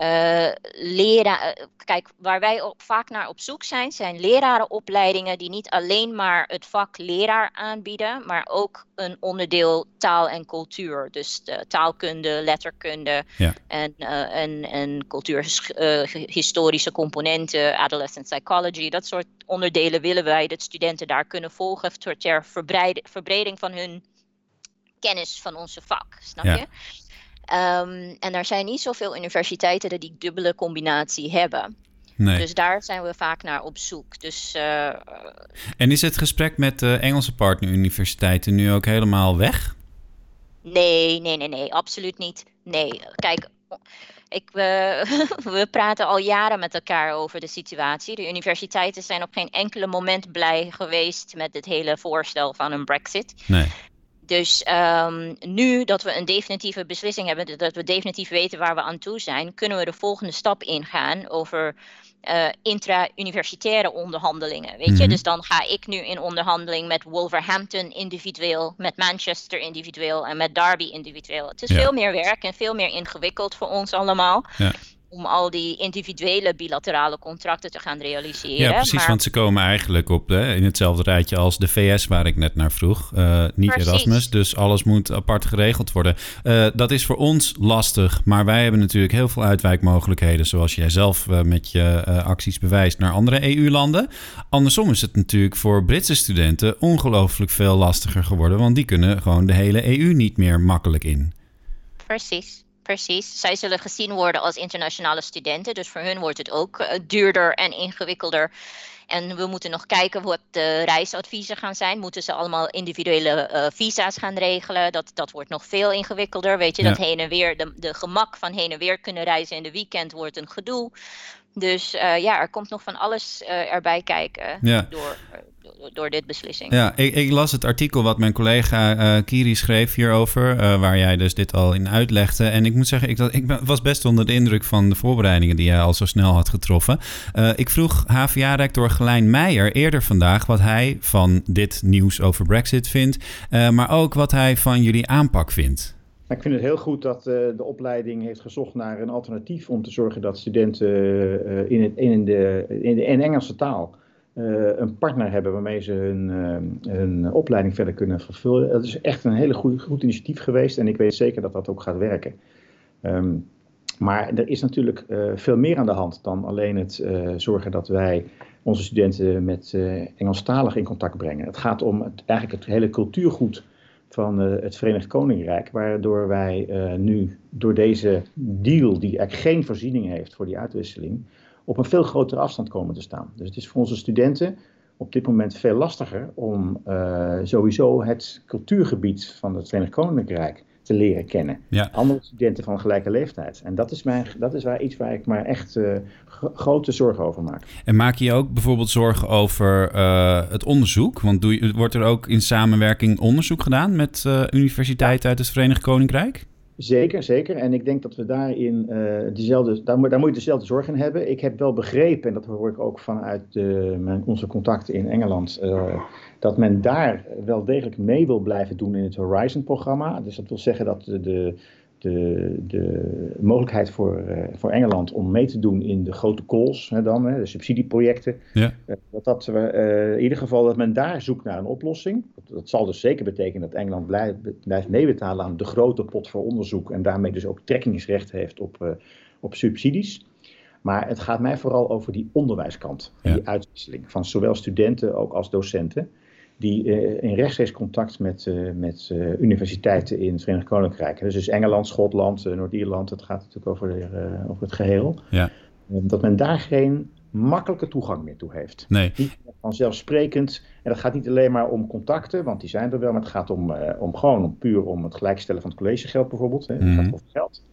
uh, 0.00 0.48
leraar. 0.72 1.56
Kijk, 1.84 2.08
waar 2.16 2.40
wij 2.40 2.62
ook 2.62 2.80
vaak 2.82 3.10
naar 3.10 3.28
op 3.28 3.40
zoek 3.40 3.62
zijn, 3.62 3.92
zijn 3.92 4.20
lerarenopleidingen 4.20 5.38
die 5.38 5.50
niet 5.50 5.68
alleen 5.68 6.14
maar 6.14 6.44
het 6.48 6.66
vak 6.66 6.98
leraar 6.98 7.50
aanbieden, 7.52 8.26
maar 8.26 8.46
ook 8.50 8.86
een 8.94 9.16
onderdeel 9.20 9.86
taal 9.98 10.28
en 10.28 10.46
cultuur. 10.46 11.08
Dus 11.10 11.44
de 11.44 11.64
taalkunde, 11.68 12.40
letterkunde 12.44 13.24
ja. 13.36 13.54
en, 13.66 13.94
uh, 13.98 14.36
en, 14.36 14.64
en 14.64 15.06
cultuurhistorische 15.08 16.88
uh, 16.88 16.94
componenten, 16.94 17.76
adolescent 17.76 18.28
psychology, 18.28 18.88
dat 18.88 19.06
soort 19.06 19.26
onderdelen 19.46 20.00
willen 20.00 20.24
wij 20.24 20.46
dat 20.46 20.62
studenten 20.62 21.06
daar 21.06 21.24
kunnen 21.24 21.50
volgen 21.50 21.92
ter 22.18 22.44
verbreding 23.02 23.58
van 23.58 23.72
hun 23.72 24.04
kennis 24.98 25.40
van 25.40 25.56
onze 25.56 25.80
vak. 25.82 26.18
Snap 26.20 26.44
ja. 26.44 26.54
je? 26.54 26.66
Um, 27.52 28.16
en 28.18 28.34
er 28.34 28.44
zijn 28.44 28.64
niet 28.64 28.80
zoveel 28.80 29.16
universiteiten 29.16 29.88
die 29.88 29.98
die 29.98 30.14
dubbele 30.18 30.54
combinatie 30.54 31.30
hebben. 31.30 31.76
Nee. 32.16 32.38
Dus 32.38 32.54
daar 32.54 32.82
zijn 32.82 33.02
we 33.02 33.14
vaak 33.14 33.42
naar 33.42 33.62
op 33.62 33.78
zoek. 33.78 34.20
Dus, 34.20 34.54
uh, 34.56 34.86
en 35.76 35.90
is 35.90 36.02
het 36.02 36.18
gesprek 36.18 36.56
met 36.56 36.78
de 36.78 36.96
Engelse 36.96 37.34
partneruniversiteiten 37.34 38.54
nu 38.54 38.72
ook 38.72 38.84
helemaal 38.84 39.36
weg? 39.36 39.74
Nee, 40.62 41.20
nee, 41.20 41.36
nee, 41.36 41.48
nee, 41.48 41.74
absoluut 41.74 42.18
niet. 42.18 42.44
Nee, 42.64 43.00
kijk, 43.14 43.48
ik, 44.28 44.48
we, 44.52 45.02
we 45.56 45.66
praten 45.70 46.06
al 46.06 46.18
jaren 46.18 46.58
met 46.58 46.74
elkaar 46.74 47.12
over 47.12 47.40
de 47.40 47.46
situatie. 47.46 48.14
De 48.14 48.28
universiteiten 48.28 49.02
zijn 49.02 49.22
op 49.22 49.32
geen 49.32 49.50
enkele 49.50 49.86
moment 49.86 50.32
blij 50.32 50.70
geweest 50.70 51.34
met 51.36 51.54
het 51.54 51.64
hele 51.64 51.96
voorstel 51.96 52.54
van 52.54 52.72
een 52.72 52.84
Brexit. 52.84 53.34
Nee. 53.46 53.66
Dus 54.30 54.64
um, 54.70 55.36
nu 55.40 55.84
dat 55.84 56.02
we 56.02 56.16
een 56.16 56.24
definitieve 56.24 56.86
beslissing 56.86 57.26
hebben, 57.26 57.58
dat 57.58 57.74
we 57.74 57.82
definitief 57.84 58.28
weten 58.28 58.58
waar 58.58 58.74
we 58.74 58.82
aan 58.82 58.98
toe 58.98 59.18
zijn, 59.20 59.54
kunnen 59.54 59.78
we 59.78 59.84
de 59.84 59.92
volgende 59.92 60.32
stap 60.32 60.62
ingaan 60.62 61.28
over 61.28 61.74
uh, 62.30 62.48
intra-universitaire 62.62 63.92
onderhandelingen. 63.92 64.78
Weet 64.78 64.86
je, 64.86 64.92
Mhm. 64.94 65.08
dus 65.08 65.22
dan 65.22 65.42
ga 65.44 65.68
ik 65.68 65.86
nu 65.86 65.96
in 65.96 66.20
onderhandeling 66.20 66.88
met 66.88 67.02
Wolverhampton 67.02 67.90
individueel, 67.90 68.74
met 68.76 68.96
Manchester 68.96 69.58
individueel 69.58 70.26
en 70.26 70.36
met 70.36 70.54
Derby 70.54 70.84
individueel. 70.84 71.48
Het 71.48 71.62
is 71.62 71.68
Ja. 71.70 71.76
veel 71.80 71.92
meer 71.92 72.12
werk 72.12 72.42
en 72.42 72.54
veel 72.54 72.74
meer 72.74 72.88
ingewikkeld 72.88 73.54
voor 73.54 73.68
ons 73.68 73.92
allemaal. 73.92 74.44
Ja. 74.56 74.72
Om 75.12 75.26
al 75.26 75.50
die 75.50 75.76
individuele 75.76 76.54
bilaterale 76.54 77.18
contracten 77.18 77.70
te 77.70 77.78
gaan 77.78 77.98
realiseren. 77.98 78.56
Ja, 78.56 78.72
precies, 78.72 78.92
maar- 78.92 79.06
want 79.06 79.22
ze 79.22 79.30
komen 79.30 79.62
eigenlijk 79.62 80.08
op 80.08 80.28
hè, 80.28 80.54
in 80.54 80.64
hetzelfde 80.64 81.02
rijtje 81.02 81.36
als 81.36 81.58
de 81.58 81.68
VS 81.68 82.06
waar 82.06 82.26
ik 82.26 82.36
net 82.36 82.54
naar 82.54 82.72
vroeg. 82.72 83.12
Eh, 83.14 83.44
niet 83.54 83.70
Precies. 83.70 83.88
Erasmus, 83.88 84.30
dus 84.30 84.56
alles 84.56 84.84
moet 84.84 85.12
apart 85.12 85.44
geregeld 85.44 85.92
worden. 85.92 86.16
Eh, 86.42 86.66
dat 86.74 86.90
is 86.90 87.06
voor 87.06 87.16
ons 87.16 87.54
lastig, 87.60 88.20
maar 88.24 88.44
wij 88.44 88.62
hebben 88.62 88.80
natuurlijk 88.80 89.12
heel 89.12 89.28
veel 89.28 89.42
uitwijkmogelijkheden, 89.42 90.46
zoals 90.46 90.74
jij 90.74 90.90
zelf 90.90 91.28
eh, 91.28 91.42
met 91.42 91.70
je 91.70 92.04
acties 92.24 92.58
bewijst, 92.58 92.98
naar 92.98 93.12
andere 93.12 93.56
EU-landen. 93.56 94.08
Andersom 94.50 94.90
is 94.90 95.00
het 95.00 95.16
natuurlijk 95.16 95.56
voor 95.56 95.84
Britse 95.84 96.14
studenten 96.14 96.80
ongelooflijk 96.80 97.50
veel 97.50 97.76
lastiger 97.76 98.24
geworden, 98.24 98.58
want 98.58 98.74
die 98.74 98.84
kunnen 98.84 99.22
gewoon 99.22 99.46
de 99.46 99.54
hele 99.54 99.98
EU 99.98 100.12
niet 100.12 100.36
meer 100.36 100.60
makkelijk 100.60 101.04
in. 101.04 101.32
Precies, 102.06 102.64
precies. 102.94 103.40
Zij 103.40 103.56
zullen 103.56 103.78
gezien 103.78 104.12
worden 104.12 104.40
als 104.40 104.56
internationale 104.56 105.20
studenten, 105.20 105.74
dus 105.74 105.88
voor 105.88 106.00
hun 106.00 106.18
wordt 106.18 106.38
het 106.38 106.50
ook 106.50 106.78
eh, 106.78 106.98
duurder 107.06 107.54
en 107.54 107.72
ingewikkelder. 107.72 108.50
En 109.06 109.36
we 109.36 109.46
moeten 109.46 109.70
nog 109.70 109.86
kijken 109.86 110.22
wat 110.22 110.40
de 110.50 110.82
reisadviezen 110.82 111.56
gaan 111.56 111.74
zijn. 111.74 111.98
Moeten 111.98 112.22
ze 112.22 112.32
allemaal 112.32 112.68
individuele 112.68 113.30
eh, 113.30 113.66
visa's 113.74 114.16
gaan 114.16 114.34
regelen? 114.34 114.92
Dat, 114.92 115.10
dat 115.14 115.30
wordt 115.30 115.48
nog 115.48 115.64
veel 115.64 115.92
ingewikkelder. 115.92 116.58
Weet 116.58 116.76
je, 116.76 116.82
Ja. 116.82 116.88
dat 116.88 116.98
heen 116.98 117.18
en 117.18 117.28
weer, 117.28 117.56
de, 117.56 117.72
de 117.76 117.94
gemak 117.94 118.36
van 118.36 118.52
heen 118.52 118.72
en 118.72 118.78
weer 118.78 118.98
kunnen 118.98 119.24
reizen 119.24 119.56
in 119.56 119.62
de 119.62 119.70
weekend 119.70 120.12
wordt 120.12 120.36
een 120.36 120.50
gedoe. 120.50 120.90
Dus 121.54 121.94
eh, 121.94 122.18
ja, 122.22 122.40
er 122.40 122.48
komt 122.48 122.70
nog 122.70 122.82
van 122.82 122.98
alles 122.98 123.42
eh, 123.48 123.72
erbij 123.72 124.02
kijken 124.02 124.58
Ja. 124.60 124.86
door, 124.90 125.16
eh, 125.32 125.38
door, 125.62 125.90
door 125.92 126.10
dit 126.10 126.26
beslissing. 126.26 126.72
Ja, 126.72 126.96
ik, 126.96 127.14
ik 127.14 127.30
las 127.30 127.52
het 127.52 127.64
artikel 127.64 128.02
wat 128.02 128.18
mijn 128.18 128.32
collega 128.32 128.96
eh, 128.96 129.24
Kiri 129.24 129.54
schreef 129.54 129.94
hierover, 129.94 130.78
waar 130.78 130.98
jij 130.98 131.16
dus 131.16 131.34
dit 131.34 131.52
al 131.52 131.72
in 131.72 131.88
uitlegde. 131.88 132.48
En 132.48 132.66
ik 132.66 132.74
moet 132.74 132.88
zeggen, 132.88 133.08
ik, 133.08 133.16
dat, 133.16 133.34
ik 133.34 133.46
ben- 133.46 133.64
was 133.64 133.82
best 133.82 134.04
onder 134.04 134.26
de 134.26 134.32
indruk 134.32 134.64
van 134.64 134.88
de 134.88 134.94
voorbereidingen 134.94 135.56
die 135.56 135.66
jij 135.66 135.80
al 135.80 135.94
zo 135.94 136.04
snel 136.04 136.32
had 136.32 136.48
getroffen. 136.48 136.98
Ik 137.56 137.70
vroeg 137.70 138.04
HVA-rector 138.06 138.90
Gelijn 138.90 139.30
Meijer 139.30 139.72
eerder 139.72 140.02
vandaag 140.02 140.46
wat 140.46 140.60
hij 140.60 140.96
van 141.00 141.42
dit 141.46 141.80
nieuws 141.84 142.20
over 142.20 142.46
Brexit 142.46 142.88
vindt, 142.88 143.16
maar 143.70 143.90
ook 143.90 144.14
wat 144.14 144.30
hij 144.30 144.56
van 144.56 144.82
jullie 144.82 145.06
aanpak 145.06 145.52
vindt. 145.52 145.98
Ik 146.30 146.42
vind 146.42 146.54
het 146.54 146.62
heel 146.62 146.76
goed 146.76 147.02
dat 147.02 147.26
eh, 147.26 147.34
de 147.56 147.64
opleiding 147.64 148.22
heeft 148.22 148.40
gezocht 148.40 148.74
naar 148.74 149.00
een 149.00 149.10
alternatief 149.10 149.70
om 149.70 149.82
te 149.82 149.90
zorgen 149.90 150.20
dat 150.20 150.38
studenten 150.38 150.88
eh, 151.46 151.70
in, 151.70 151.96
in, 151.96 152.24
de, 152.24 152.64
in 152.68 152.94
de 152.94 153.04
in 153.04 153.22
Engelse 153.22 153.54
taal 153.54 153.94
eh, 154.32 154.78
een 154.78 154.98
partner 154.98 155.30
hebben 155.30 155.52
waarmee 155.52 155.80
ze 155.80 155.92
hun, 155.92 157.32
opleiding 157.32 157.74
verder 157.74 157.94
kunnen 157.94 158.20
vervullen. 158.20 158.68
Dat 158.68 158.84
is 158.84 159.00
echt 159.00 159.24
een 159.24 159.32
hele 159.32 159.54
goed, 159.54 159.82
goed 159.82 160.02
initiatief 160.02 160.40
geweest 160.40 160.78
en 160.78 160.88
ik 160.88 160.96
weet 160.96 161.14
zeker 161.14 161.42
dat 161.42 161.52
dat 161.52 161.68
ook 161.68 161.82
gaat 161.82 161.98
werken. 161.98 162.34
Ehm, 163.00 163.36
maar 163.98 164.28
er 164.34 164.48
is 164.48 164.60
natuurlijk 164.60 165.04
veel 165.34 165.56
meer 165.56 165.76
aan 165.76 165.86
de 165.86 165.92
hand 165.92 166.20
dan 166.22 166.44
alleen 166.44 166.76
het 166.76 167.04
zorgen 167.36 167.70
dat 167.70 167.88
wij 167.88 168.24
onze 168.62 168.82
studenten 168.82 169.44
met 169.44 169.72
eh 169.74 170.20
Engelstalig 170.20 170.76
in 170.76 170.84
contact 170.84 171.16
brengen. 171.16 171.46
Het 171.46 171.56
gaat 171.56 171.82
om 171.82 172.02
het, 172.02 172.22
eigenlijk 172.26 172.60
het 172.64 172.72
hele 172.72 172.90
cultuurgoed 172.90 173.64
van 174.14 174.40
eh, 174.40 174.62
het 174.62 174.76
Verenigd 174.76 175.06
Koninkrijk, 175.06 175.70
waardoor 175.70 176.28
wij 176.28 176.66
eh, 176.68 176.98
nu 176.98 177.38
door 177.50 177.74
deze 177.74 178.22
deal, 178.34 178.98
die 178.98 179.18
eigenlijk 179.18 179.48
geen 179.48 179.64
voorziening 179.64 180.06
heeft 180.06 180.34
voor 180.34 180.46
die 180.46 180.58
uitwisseling, 180.58 181.24
op 181.64 181.78
een 181.78 181.84
veel 181.84 182.02
grotere 182.02 182.40
afstand 182.40 182.68
komen 182.68 182.94
te 182.94 183.00
staan. 183.00 183.32
Dus 183.34 183.48
het 183.48 183.56
is 183.56 183.68
voor 183.68 183.80
onze 183.80 183.96
studenten 183.96 184.56
op 184.96 185.12
dit 185.12 185.26
moment 185.26 185.54
veel 185.54 185.76
lastiger 185.76 186.30
om 186.34 186.80
eh, 186.84 187.38
sowieso 187.42 188.04
het 188.04 188.42
cultuurgebied 188.46 189.26
van 189.26 189.56
het 189.56 189.68
Verenigd 189.68 189.92
Koninkrijk 189.92 190.64
te 190.90 190.96
leren 190.96 191.26
kennen. 191.26 191.58
Ja. 191.68 191.88
Andere 191.92 192.18
studenten 192.22 192.64
van 192.64 192.80
gelijke 192.80 193.10
leeftijd. 193.10 193.60
En 193.64 193.74
dat 193.74 193.90
is, 193.90 194.02
mijn, 194.02 194.26
dat 194.38 194.54
is 194.54 194.64
waar, 194.64 194.82
iets 194.82 194.96
waar 194.96 195.12
ik 195.12 195.26
me 195.26 195.36
echt 195.36 195.76
eh, 195.76 195.92
gro- 196.26 196.52
grote 196.54 196.92
zorgen 196.92 197.24
over 197.24 197.42
maak. 197.42 197.62
En 197.84 197.96
maak 197.96 198.14
je 198.14 198.24
je 198.24 198.32
ook 198.32 198.52
bijvoorbeeld 198.52 198.88
zorgen 198.88 199.28
over 199.28 199.90
eh, 199.90 200.50
het 200.50 200.64
onderzoek? 200.64 201.20
Want 201.20 201.40
doe 201.40 201.60
je, 201.60 201.72
wordt 201.72 201.94
er 201.94 202.02
ook 202.02 202.26
in 202.26 202.40
samenwerking 202.40 203.18
onderzoek 203.18 203.62
gedaan 203.62 203.96
met 203.96 204.22
eh, 204.26 204.42
universiteiten 204.50 205.28
uit 205.28 205.38
het 205.38 205.50
Verenigd 205.50 205.80
Koninkrijk? 205.80 206.46
Zeker, 206.82 207.22
zeker. 207.22 207.56
En 207.56 207.72
ik 207.72 207.84
denk 207.84 208.02
dat 208.02 208.14
we 208.14 208.24
daarin 208.24 208.86
uh, 208.88 209.34
dezelfde, 209.34 209.82
daar, 209.82 210.08
daar, 210.08 210.18
moet 210.18 210.28
je 210.28 210.34
dezelfde 210.34 210.66
zorg 210.66 210.88
in 210.88 210.94
hebben. 210.94 211.30
Ik 211.30 211.40
heb 211.40 211.58
wel 211.58 211.72
begrepen, 211.72 212.28
en 212.28 212.34
dat 212.34 212.46
hoor 212.46 212.68
ik 212.68 212.78
ook 212.78 212.98
vanuit 212.98 213.54
mijn, 213.98 214.22
onze 214.24 214.46
contacten 214.46 214.94
in 214.94 215.08
Engeland, 215.08 215.60
uh, 215.62 216.02
dat 216.38 216.58
men 216.58 216.80
daar 216.80 217.26
wel 217.44 217.64
degelijk 217.64 217.98
mee 217.98 218.26
wil 218.26 218.38
blijven 218.38 218.76
doen 218.76 218.94
in 218.94 219.04
het 219.04 219.16
Horizon-programma. 219.16 220.20
Dus 220.20 220.36
dat 220.36 220.48
wil 220.48 220.58
zeggen 220.58 220.84
dat 220.84 221.04
de, 221.04 221.20
de 221.20 221.54
de, 222.00 222.56
de 222.66 223.36
mogelijkheid 223.40 223.90
voor, 223.90 224.22
uh, 224.28 224.44
voor 224.52 224.70
Engeland 224.70 225.12
om 225.12 225.30
mee 225.30 225.46
te 225.46 225.58
doen 225.58 225.82
in 225.82 226.04
de 226.04 226.12
grote 226.12 226.46
calls, 226.46 226.90
hè, 226.90 227.02
dan, 227.02 227.24
hè, 227.24 227.38
de 227.38 227.46
subsidieprojecten. 227.46 228.36
Ja. 228.54 228.72
Uh, 228.86 228.96
dat 229.10 229.24
dat 229.24 229.48
uh, 229.50 230.12
in 230.12 230.22
ieder 230.22 230.38
geval 230.38 230.64
dat 230.64 230.76
men 230.76 230.92
daar 230.92 231.22
zoekt 231.22 231.44
naar 231.44 231.58
een 231.58 231.64
oplossing. 231.64 232.24
Dat, 232.34 232.44
dat 232.48 232.68
zal 232.68 232.84
dus 232.84 233.00
zeker 233.00 233.24
betekenen 233.24 233.70
dat 233.70 233.80
Engeland 233.80 234.06
blijft, 234.06 234.38
blijft 234.64 234.88
meebetalen 234.88 235.44
aan 235.44 235.56
de 235.56 235.64
grote 235.64 236.04
pot 236.04 236.28
voor 236.28 236.44
onderzoek 236.44 236.90
en 236.90 237.02
daarmee 237.02 237.32
dus 237.32 237.46
ook 237.46 237.60
trekkingsrecht 237.64 238.32
heeft 238.32 238.60
op, 238.60 238.96
op 239.40 239.54
subsidies. 239.54 240.24
Maar 240.80 241.08
het 241.08 241.18
gaat 241.18 241.40
mij 241.40 241.56
vooral 241.56 241.90
over 241.90 242.12
die 242.12 242.28
onderwijskant, 242.32 243.14
ja. 243.22 243.34
die 243.34 243.48
uitwisseling 243.48 244.10
van 244.10 244.24
zowel 244.24 244.54
studenten 244.54 245.14
ook 245.14 245.32
als 245.32 245.50
docenten 245.50 246.10
die 246.60 246.84
uh, 246.84 247.22
in 247.22 247.34
rechtstreeks 247.34 247.72
contact 247.72 248.18
met, 248.18 248.46
uh, 248.46 248.70
met 248.74 249.08
uh, 249.12 249.40
universiteiten 249.40 250.18
in 250.18 250.32
het 250.32 250.42
Verenigd 250.42 250.66
Koninkrijk. 250.66 251.20
Dus, 251.20 251.34
dus 251.34 251.48
Engeland, 251.48 251.86
Schotland, 251.86 252.44
Noord-Ierland, 252.44 253.10
het 253.10 253.22
gaat 253.22 253.38
natuurlijk 253.38 253.66
over, 253.66 254.08
over 254.48 254.62
het 254.62 254.72
geheel. 254.72 255.20
Ja. 255.30 255.50
dat 255.86 256.22
men 256.22 256.36
daar 256.36 256.58
geen 256.58 257.10
makkelijke 257.30 257.88
toegang 257.88 258.22
meer 258.22 258.36
toe 258.36 258.52
heeft. 258.52 258.86
Nee. 258.88 259.12
Niet 259.16 259.38
vanzelfsprekend. 259.60 260.64
En 260.82 260.90
dat 260.90 261.00
gaat 261.00 261.14
niet 261.14 261.28
alleen 261.28 261.52
maar 261.52 261.68
om 261.68 261.86
contacten, 261.86 262.44
want 262.44 262.60
die 262.60 262.68
zijn 262.68 262.92
er 262.92 262.98
wel. 262.98 263.12
Maar 263.12 263.20
het 263.20 263.30
gaat 263.30 263.50
om, 263.50 263.72
om 263.98 264.16
gewoon 264.16 264.44
om, 264.44 264.58
puur 264.58 264.82
om 264.84 265.04
het 265.04 265.14
gelijkstellen 265.14 265.60
van 265.60 265.70
het 265.70 265.78
collegegeld 265.78 266.28
bijvoorbeeld. 266.28 266.66
Hè. 266.66 266.74
Het 266.74 266.82
mm. 266.82 266.96
gaat 266.96 267.12
over 267.12 267.26
geld. 267.32 267.64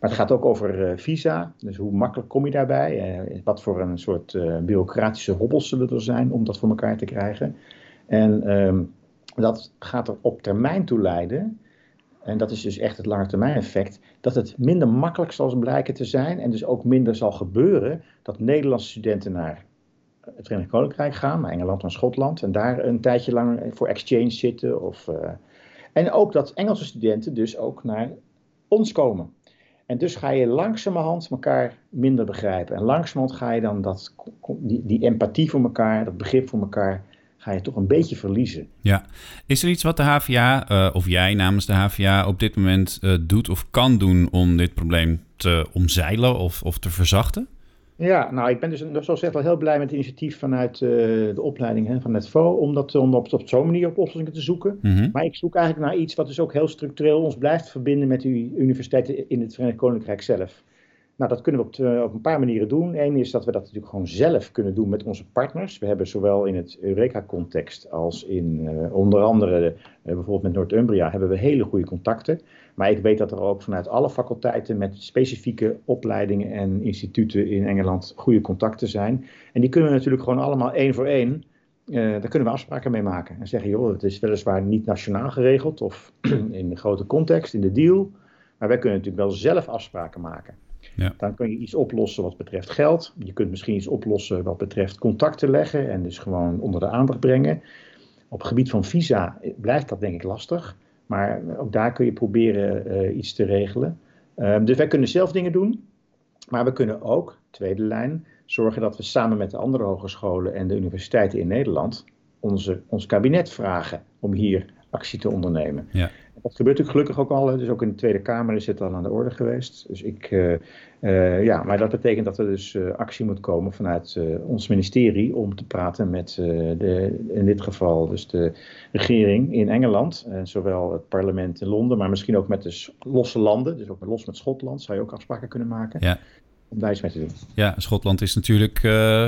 Maar 0.00 0.10
het 0.10 0.18
gaat 0.18 0.32
ook 0.32 0.44
over 0.44 0.98
visa. 0.98 1.52
Dus 1.58 1.76
hoe 1.76 1.92
makkelijk 1.92 2.28
kom 2.28 2.44
je 2.44 2.50
daarbij? 2.50 3.42
wat 3.44 3.62
voor 3.62 3.80
een 3.80 3.98
soort 3.98 4.38
bureaucratische 4.62 5.32
hobbels 5.32 5.68
zullen 5.68 5.90
er 5.90 6.02
zijn 6.02 6.32
om 6.32 6.44
dat 6.44 6.58
voor 6.58 6.68
elkaar 6.68 6.96
te 6.96 7.04
krijgen? 7.04 7.56
En 8.06 8.50
um, 8.50 8.94
dat 9.36 9.72
gaat 9.78 10.08
er 10.08 10.16
op 10.20 10.42
termijn 10.42 10.84
toe 10.84 11.00
leiden, 11.00 11.60
en 12.22 12.38
dat 12.38 12.50
is 12.50 12.62
dus 12.62 12.78
echt 12.78 12.96
het 12.96 13.06
lange 13.06 13.26
termijn 13.26 13.56
effect, 13.56 14.00
dat 14.20 14.34
het 14.34 14.58
minder 14.58 14.88
makkelijk 14.88 15.32
zal 15.32 15.56
blijken 15.56 15.94
te 15.94 16.04
zijn 16.04 16.40
en 16.40 16.50
dus 16.50 16.64
ook 16.64 16.84
minder 16.84 17.14
zal 17.16 17.32
gebeuren 17.32 18.02
dat 18.22 18.38
Nederlandse 18.38 18.88
studenten 18.88 19.32
naar 19.32 19.64
het 20.34 20.46
Verenigd 20.46 20.70
Koninkrijk 20.70 21.14
gaan, 21.14 21.40
naar 21.40 21.50
Engeland 21.50 21.82
en 21.82 21.90
Schotland, 21.90 22.42
en 22.42 22.52
daar 22.52 22.84
een 22.84 23.00
tijdje 23.00 23.32
lang 23.32 23.60
voor 23.74 23.88
exchange 23.88 24.30
zitten. 24.30 24.82
Of, 24.82 25.08
uh, 25.08 25.30
en 25.92 26.10
ook 26.10 26.32
dat 26.32 26.52
Engelse 26.52 26.84
studenten 26.84 27.34
dus 27.34 27.58
ook 27.58 27.84
naar 27.84 28.10
ons 28.68 28.92
komen. 28.92 29.32
En 29.86 29.98
dus 29.98 30.16
ga 30.16 30.30
je 30.30 30.46
langzamerhand 30.46 31.28
elkaar 31.30 31.78
minder 31.88 32.24
begrijpen. 32.24 32.76
En 32.76 32.82
langzamerhand 32.82 33.38
ga 33.38 33.50
je 33.50 33.60
dan 33.60 33.82
dat, 33.82 34.14
die, 34.58 34.82
die 34.84 35.02
empathie 35.02 35.50
voor 35.50 35.62
elkaar, 35.62 36.04
dat 36.04 36.16
begrip 36.16 36.48
voor 36.48 36.60
elkaar 36.60 37.04
ga 37.44 37.52
je 37.52 37.60
toch 37.60 37.76
een 37.76 37.86
beetje 37.86 38.16
verliezen. 38.16 38.68
Ja. 38.80 39.04
Is 39.46 39.62
er 39.62 39.68
iets 39.68 39.82
wat 39.82 39.96
de 39.96 40.02
HVA, 40.02 40.70
uh, 40.70 40.86
eh, 40.86 40.94
of 40.94 41.08
jij 41.08 41.34
namens 41.34 41.66
de 41.66 41.72
HVA, 41.72 42.26
op 42.26 42.40
dit 42.40 42.56
moment 42.56 42.98
uh, 43.02 43.16
doet 43.20 43.48
of 43.48 43.70
kan 43.70 43.98
doen 43.98 44.28
om 44.30 44.56
dit 44.56 44.74
probleem 44.74 45.20
te 45.36 45.66
omzeilen 45.72 46.38
of, 46.38 46.62
of 46.62 46.78
te 46.78 46.90
verzachten? 46.90 47.48
Ja, 47.96 48.32
nou, 48.32 48.50
ik 48.50 48.60
ben 48.60 48.70
dus 48.70 48.78
zoals 48.78 49.06
gezegd 49.06 49.32
wel 49.32 49.42
heel 49.42 49.56
blij 49.56 49.78
met 49.78 49.86
het 49.86 49.92
initiatief 49.92 50.38
vanuit 50.38 50.80
uh, 50.80 50.90
de 51.34 51.42
opleiding 51.42 51.86
hè, 51.86 52.00
van 52.00 52.12
Netvo 52.12 52.50
om, 52.50 52.74
dat, 52.74 52.94
om 52.94 53.14
op, 53.14 53.32
op 53.32 53.48
zo'n 53.48 53.66
manier 53.66 53.86
op 53.86 53.98
oplossingen 53.98 54.32
te 54.32 54.40
zoeken. 54.40 54.78
Mm 54.82 54.96
-hmm. 54.96 55.08
Maar 55.12 55.24
ik 55.24 55.36
zoek 55.36 55.54
eigenlijk 55.54 55.86
naar 55.86 55.96
iets 55.96 56.14
wat 56.14 56.26
dus 56.26 56.40
ook 56.40 56.52
heel 56.52 56.68
structureel 56.68 57.22
ons 57.22 57.36
blijft 57.36 57.70
verbinden 57.70 58.08
met 58.08 58.20
de 58.20 58.28
universiteiten 58.58 59.28
in 59.28 59.40
het 59.40 59.54
Verenigd 59.54 59.78
Koninkrijk 59.78 60.22
zelf. 60.22 60.62
Nou, 61.16 61.30
dat 61.30 61.40
kunnen 61.40 61.60
we 61.60 61.66
op, 61.66 61.74
eh, 61.74 62.02
op, 62.02 62.14
een 62.14 62.20
paar 62.20 62.38
manieren 62.38 62.68
doen. 62.68 62.94
Eén 62.94 63.16
is 63.16 63.30
dat 63.30 63.44
we 63.44 63.52
dat 63.52 63.60
natuurlijk 63.60 63.88
gewoon 63.88 64.06
zelf 64.06 64.52
kunnen 64.52 64.74
doen 64.74 64.88
met 64.88 65.02
onze 65.02 65.30
partners. 65.30 65.78
We 65.78 65.86
hebben 65.86 66.06
zowel 66.06 66.44
in 66.44 66.56
het 66.56 66.78
Eureka-context 66.80 67.90
als 67.90 68.24
in 68.24 68.60
uh, 68.60 68.94
onder 68.94 69.22
andere 69.22 69.66
uh, 69.66 69.74
bijvoorbeeld 70.02 70.42
met 70.42 70.52
Northumbria 70.52 71.10
hebben 71.10 71.28
we 71.28 71.38
hele 71.38 71.64
goede 71.64 71.86
contacten. 71.86 72.40
Maar 72.74 72.90
ik 72.90 72.98
weet 72.98 73.18
dat 73.18 73.32
er 73.32 73.40
ook 73.40 73.62
vanuit 73.62 73.88
alle 73.88 74.10
faculteiten 74.10 74.78
met 74.78 75.02
specifieke 75.02 75.76
opleidingen 75.84 76.52
en 76.52 76.82
instituten 76.82 77.46
in 77.46 77.66
Engeland 77.66 78.12
goede 78.16 78.40
contacten 78.40 78.88
zijn. 78.88 79.24
En 79.52 79.60
die 79.60 79.70
kunnen 79.70 79.90
we 79.90 79.96
natuurlijk 79.96 80.22
gewoon 80.22 80.44
allemaal 80.44 80.72
één 80.72 80.94
voor 80.94 81.06
één. 81.06 81.44
daar 81.84 82.28
kunnen 82.28 82.48
we 82.48 82.54
afspraken 82.54 82.90
mee 82.90 83.02
maken. 83.02 83.36
En 83.40 83.48
zeggen, 83.48 83.70
joh, 83.70 83.92
het 83.92 84.02
is 84.02 84.18
weliswaar 84.18 84.62
niet 84.62 84.86
nationaal 84.86 85.30
geregeld 85.30 85.80
of 85.80 86.12
in 86.60 86.68
de 86.68 86.76
grote 86.76 87.06
context, 87.06 87.54
in 87.54 87.60
de 87.60 87.72
deal. 87.72 88.10
Maar 88.58 88.68
wij 88.68 88.78
kunnen 88.78 88.98
natuurlijk 88.98 89.26
wel 89.26 89.34
zelf 89.34 89.68
afspraken 89.68 90.20
maken. 90.20 90.63
Ja. 90.96 91.14
Dan 91.18 91.34
kun 91.34 91.50
je 91.50 91.56
iets 91.56 91.74
oplossen 91.74 92.22
wat 92.22 92.36
betreft 92.36 92.70
geld. 92.70 93.14
Je 93.18 93.32
kunt 93.32 93.50
misschien 93.50 93.74
iets 93.74 93.86
oplossen 93.86 94.42
wat 94.42 94.58
betreft 94.58 94.98
contacten 94.98 95.50
leggen 95.50 95.90
en 95.90 96.02
dus 96.02 96.18
gewoon 96.18 96.60
onder 96.60 96.80
de 96.80 96.88
aandacht 96.88 97.20
brengen. 97.20 97.62
Op 98.28 98.38
het 98.38 98.48
gebied 98.48 98.70
van 98.70 98.84
visa 98.84 99.38
blijft 99.56 99.88
dat 99.88 100.00
denk 100.00 100.14
ik 100.14 100.22
lastig. 100.22 100.76
Maar 101.06 101.42
ook 101.58 101.72
daar 101.72 101.92
kun 101.92 102.04
je 102.04 102.12
proberen 102.12 102.86
uh, 102.86 103.16
iets 103.16 103.34
te 103.34 103.44
regelen. 103.44 103.98
Um, 104.36 104.64
dus 104.64 104.76
wij 104.76 104.86
kunnen 104.86 105.08
zelf 105.08 105.32
dingen 105.32 105.52
doen. 105.52 105.84
Maar 106.48 106.64
we 106.64 106.72
kunnen 106.72 107.02
ook, 107.02 107.38
tweede 107.50 107.82
lijn, 107.82 108.26
zorgen 108.44 108.80
dat 108.80 108.96
we 108.96 109.02
samen 109.02 109.36
met 109.36 109.50
de 109.50 109.56
andere 109.56 109.84
hogescholen 109.84 110.54
en 110.54 110.66
de 110.66 110.76
universiteiten 110.76 111.38
in 111.38 111.46
Nederland 111.46 112.04
onze, 112.40 112.82
ons 112.86 113.06
kabinet 113.06 113.50
vragen 113.50 114.02
om 114.20 114.32
hier 114.32 114.64
actie 114.90 115.18
te 115.18 115.30
ondernemen. 115.30 115.88
Ja. 115.90 116.10
Dat 116.44 116.56
gebeurt 116.56 116.78
natuurlijk 116.78 117.06
gelukkig 117.06 117.18
ook 117.18 117.38
al. 117.38 117.56
Dus 117.58 117.68
ook 117.68 117.82
in 117.82 117.88
de 117.88 117.94
Tweede 117.94 118.20
Kamer 118.20 118.54
is 118.54 118.66
het 118.66 118.80
al 118.80 118.94
aan 118.94 119.02
de 119.02 119.10
orde 119.10 119.30
geweest. 119.30 119.88
Dus 119.88 120.02
ik, 120.02 120.30
uh, 120.30 120.54
uh, 121.00 121.44
ja, 121.44 121.62
maar 121.62 121.78
dat 121.78 121.90
betekent 121.90 122.24
dat 122.24 122.38
er 122.38 122.46
dus 122.46 122.74
uh, 122.74 122.94
actie 122.94 123.24
moet 123.24 123.40
komen 123.40 123.72
vanuit 123.72 124.18
ons 124.46 124.68
ministerie 124.68 125.36
om 125.36 125.56
te 125.56 125.64
praten 125.64 126.10
met 126.10 126.34
de, 126.78 127.24
in 127.28 127.44
dit 127.44 127.60
geval 127.60 128.08
dus 128.08 128.26
de 128.26 128.52
regering 128.92 129.54
in 129.54 129.68
Engeland. 129.68 130.28
zowel 130.42 130.92
het 130.92 131.08
parlement 131.08 131.60
in 131.60 131.68
Londen, 131.68 131.98
maar 131.98 132.10
misschien 132.10 132.36
ook 132.36 132.48
met 132.48 132.62
de 132.62 132.88
losse 132.98 133.38
landen. 133.38 133.76
Dus 133.76 133.88
ook 133.88 134.00
met, 134.00 134.08
los 134.08 134.24
met 134.24 134.36
Schotland 134.36 134.82
zou 134.82 134.98
je 134.98 135.04
ook 135.04 135.12
afspraken 135.12 135.48
kunnen 135.48 135.68
maken. 135.68 136.00
Ja. 136.02 136.18
Om 136.68 136.78
daar 136.78 136.90
iets 136.90 137.00
mee 137.00 137.10
te 137.10 137.18
doen. 137.18 137.30
Ja, 137.54 137.74
Schotland 137.76 138.20
is 138.20 138.34
natuurlijk 138.34 138.78